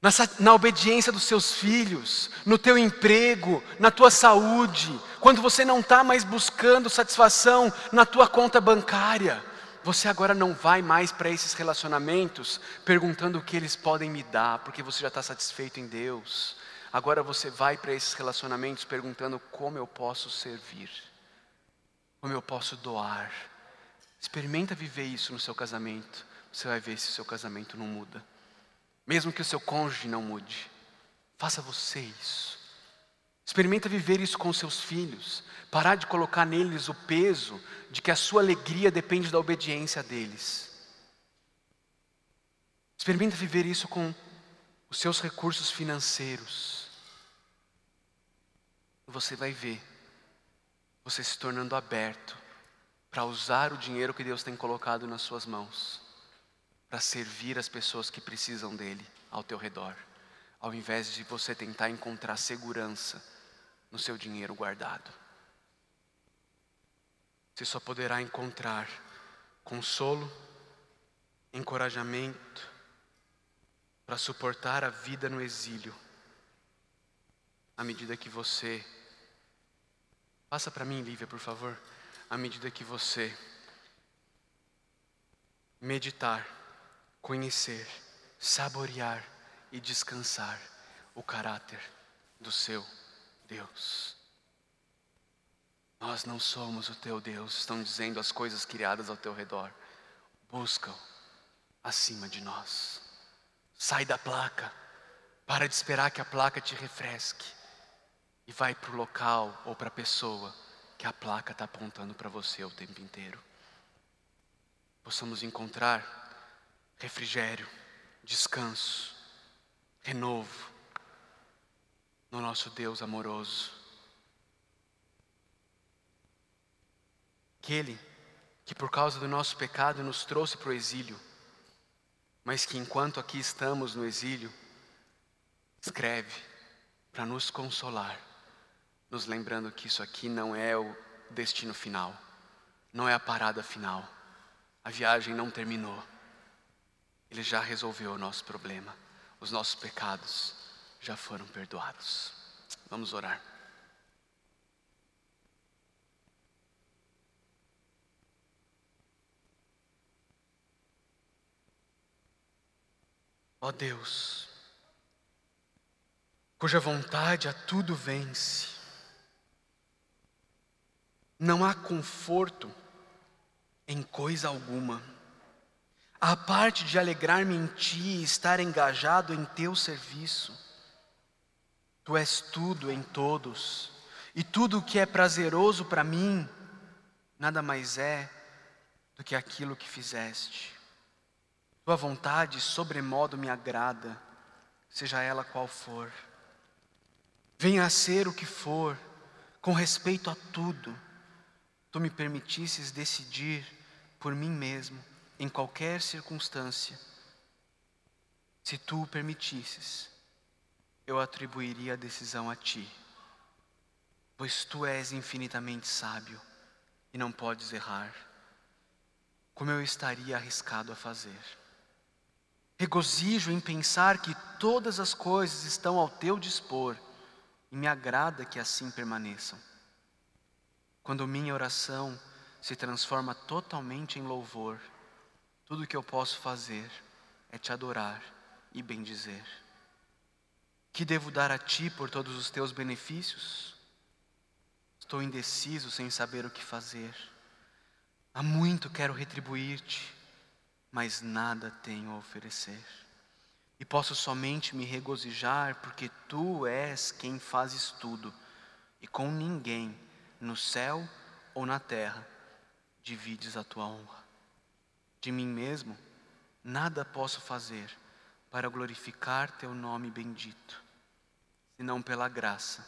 [0.00, 5.80] Na, na obediência dos seus filhos, no teu emprego, na tua saúde, quando você não
[5.80, 9.44] está mais buscando satisfação na tua conta bancária,
[9.84, 14.60] você agora não vai mais para esses relacionamentos perguntando o que eles podem me dar,
[14.60, 16.56] porque você já está satisfeito em Deus.
[16.90, 20.90] Agora você vai para esses relacionamentos perguntando como eu posso servir,
[22.18, 23.30] como eu posso doar.
[24.18, 28.24] Experimenta viver isso no seu casamento, você vai ver se o seu casamento não muda.
[29.06, 30.70] Mesmo que o seu cônjuge não mude,
[31.36, 32.58] faça você isso.
[33.44, 35.44] Experimenta viver isso com seus filhos.
[35.74, 37.60] Parar de colocar neles o peso
[37.90, 40.70] de que a sua alegria depende da obediência deles.
[42.96, 44.14] Experimenta viver isso com
[44.88, 46.86] os seus recursos financeiros.
[49.08, 49.82] Você vai ver
[51.02, 52.38] você se tornando aberto
[53.10, 56.00] para usar o dinheiro que Deus tem colocado nas suas mãos
[56.88, 59.96] para servir as pessoas que precisam dele ao teu redor,
[60.60, 63.20] ao invés de você tentar encontrar segurança
[63.90, 65.23] no seu dinheiro guardado.
[67.54, 68.88] Você só poderá encontrar
[69.62, 70.30] consolo,
[71.52, 72.68] encorajamento
[74.04, 75.94] para suportar a vida no exílio,
[77.76, 78.84] à medida que você.
[80.48, 81.78] Passa para mim, Lívia, por favor.
[82.28, 83.36] À medida que você
[85.80, 86.46] meditar
[87.22, 87.86] conhecer,
[88.38, 89.24] saborear
[89.70, 90.60] e descansar
[91.14, 91.80] o caráter
[92.40, 92.84] do seu
[93.46, 94.23] Deus.
[96.04, 99.72] Nós não somos o teu Deus, estão dizendo as coisas criadas ao teu redor.
[100.50, 100.94] Busca-o
[101.82, 103.00] acima de nós.
[103.78, 104.70] Sai da placa,
[105.46, 107.46] para de esperar que a placa te refresque
[108.46, 110.54] e vai para o local ou para a pessoa
[110.98, 113.42] que a placa está apontando para você o tempo inteiro.
[115.02, 116.04] Possamos encontrar
[116.98, 117.66] refrigério,
[118.22, 119.16] descanso,
[120.02, 120.70] renovo
[122.30, 123.83] no nosso Deus amoroso.
[127.64, 127.98] Aquele
[128.66, 131.18] que por causa do nosso pecado nos trouxe para o exílio,
[132.44, 134.52] mas que enquanto aqui estamos no exílio,
[135.80, 136.42] escreve
[137.10, 138.20] para nos consolar,
[139.10, 140.94] nos lembrando que isso aqui não é o
[141.30, 142.14] destino final,
[142.92, 144.06] não é a parada final,
[144.84, 146.04] a viagem não terminou,
[147.30, 148.94] Ele já resolveu o nosso problema,
[149.40, 150.54] os nossos pecados
[151.00, 152.30] já foram perdoados.
[152.90, 153.53] Vamos orar.
[163.66, 164.46] Ó Deus,
[166.58, 168.68] cuja vontade a tudo vence,
[171.38, 172.70] não há conforto
[173.88, 175.02] em coisa alguma,
[176.20, 180.52] a parte de alegrar-me em Ti e estar engajado em Teu serviço.
[182.04, 183.90] Tu és tudo em todos,
[184.34, 186.46] e tudo o que é prazeroso para mim,
[187.38, 188.30] nada mais é
[189.16, 190.73] do que aquilo que fizeste.
[191.84, 194.18] Tua vontade sobremodo me agrada,
[194.88, 196.10] seja ela qual for.
[197.58, 198.98] Venha a ser o que for,
[199.60, 200.98] com respeito a tudo,
[201.90, 203.66] tu me permitisses decidir
[204.18, 204.98] por mim mesmo,
[205.38, 206.98] em qualquer circunstância.
[208.62, 210.08] Se tu o permitisses,
[211.06, 212.90] eu atribuiria a decisão a ti,
[214.38, 216.40] pois tu és infinitamente sábio
[217.12, 218.10] e não podes errar.
[219.54, 221.38] Como eu estaria arriscado a fazer?
[222.78, 226.96] Regozijo em pensar que todas as coisas estão ao teu dispor
[227.70, 229.58] e me agrada que assim permaneçam.
[231.02, 232.18] Quando minha oração
[232.60, 234.80] se transforma totalmente em louvor,
[235.66, 236.90] tudo o que eu posso fazer
[237.50, 238.22] é te adorar
[238.72, 239.44] e bendizer.
[240.92, 243.74] Que devo dar a ti por todos os teus benefícios?
[244.98, 247.14] Estou indeciso sem saber o que fazer.
[248.32, 250.13] Há muito quero retribuir-te
[250.94, 252.80] mas nada tenho a oferecer.
[253.80, 258.32] E posso somente me regozijar, porque tu és quem fazes tudo,
[259.02, 259.98] e com ninguém,
[260.40, 261.06] no céu
[261.52, 262.24] ou na terra,
[263.02, 264.22] divides a tua honra.
[265.20, 265.98] De mim mesmo,
[266.62, 267.90] nada posso fazer
[268.48, 270.80] para glorificar teu nome bendito,
[271.76, 272.86] senão pela graça,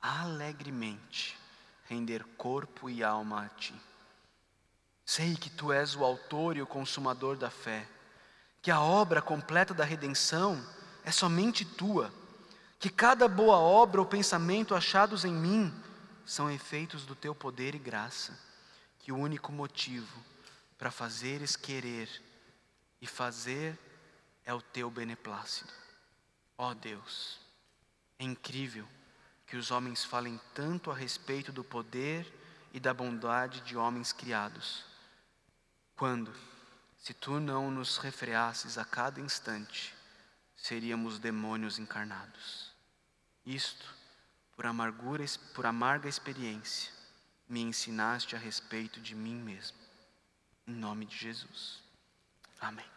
[0.00, 1.36] alegremente
[1.84, 3.74] render corpo e alma a ti.
[5.06, 7.86] Sei que tu és o autor e o consumador da fé,
[8.60, 10.60] que a obra completa da redenção
[11.04, 12.12] é somente tua,
[12.80, 15.72] que cada boa obra ou pensamento achados em mim
[16.26, 18.36] são efeitos do teu poder e graça,
[18.98, 20.20] que o único motivo
[20.76, 22.10] para fazeres querer
[23.00, 23.78] e fazer
[24.44, 25.72] é o teu beneplácito.
[26.58, 27.38] Ó oh Deus,
[28.18, 28.88] é incrível
[29.46, 32.26] que os homens falem tanto a respeito do poder
[32.74, 34.95] e da bondade de homens criados
[35.96, 36.32] quando,
[36.98, 39.94] se tu não nos refreasses a cada instante,
[40.56, 42.72] seríamos demônios encarnados.
[43.44, 43.94] Isto,
[44.54, 45.24] por, amargura,
[45.54, 46.92] por amarga experiência,
[47.48, 49.78] me ensinaste a respeito de mim mesmo.
[50.66, 51.82] Em nome de Jesus.
[52.60, 52.95] Amém.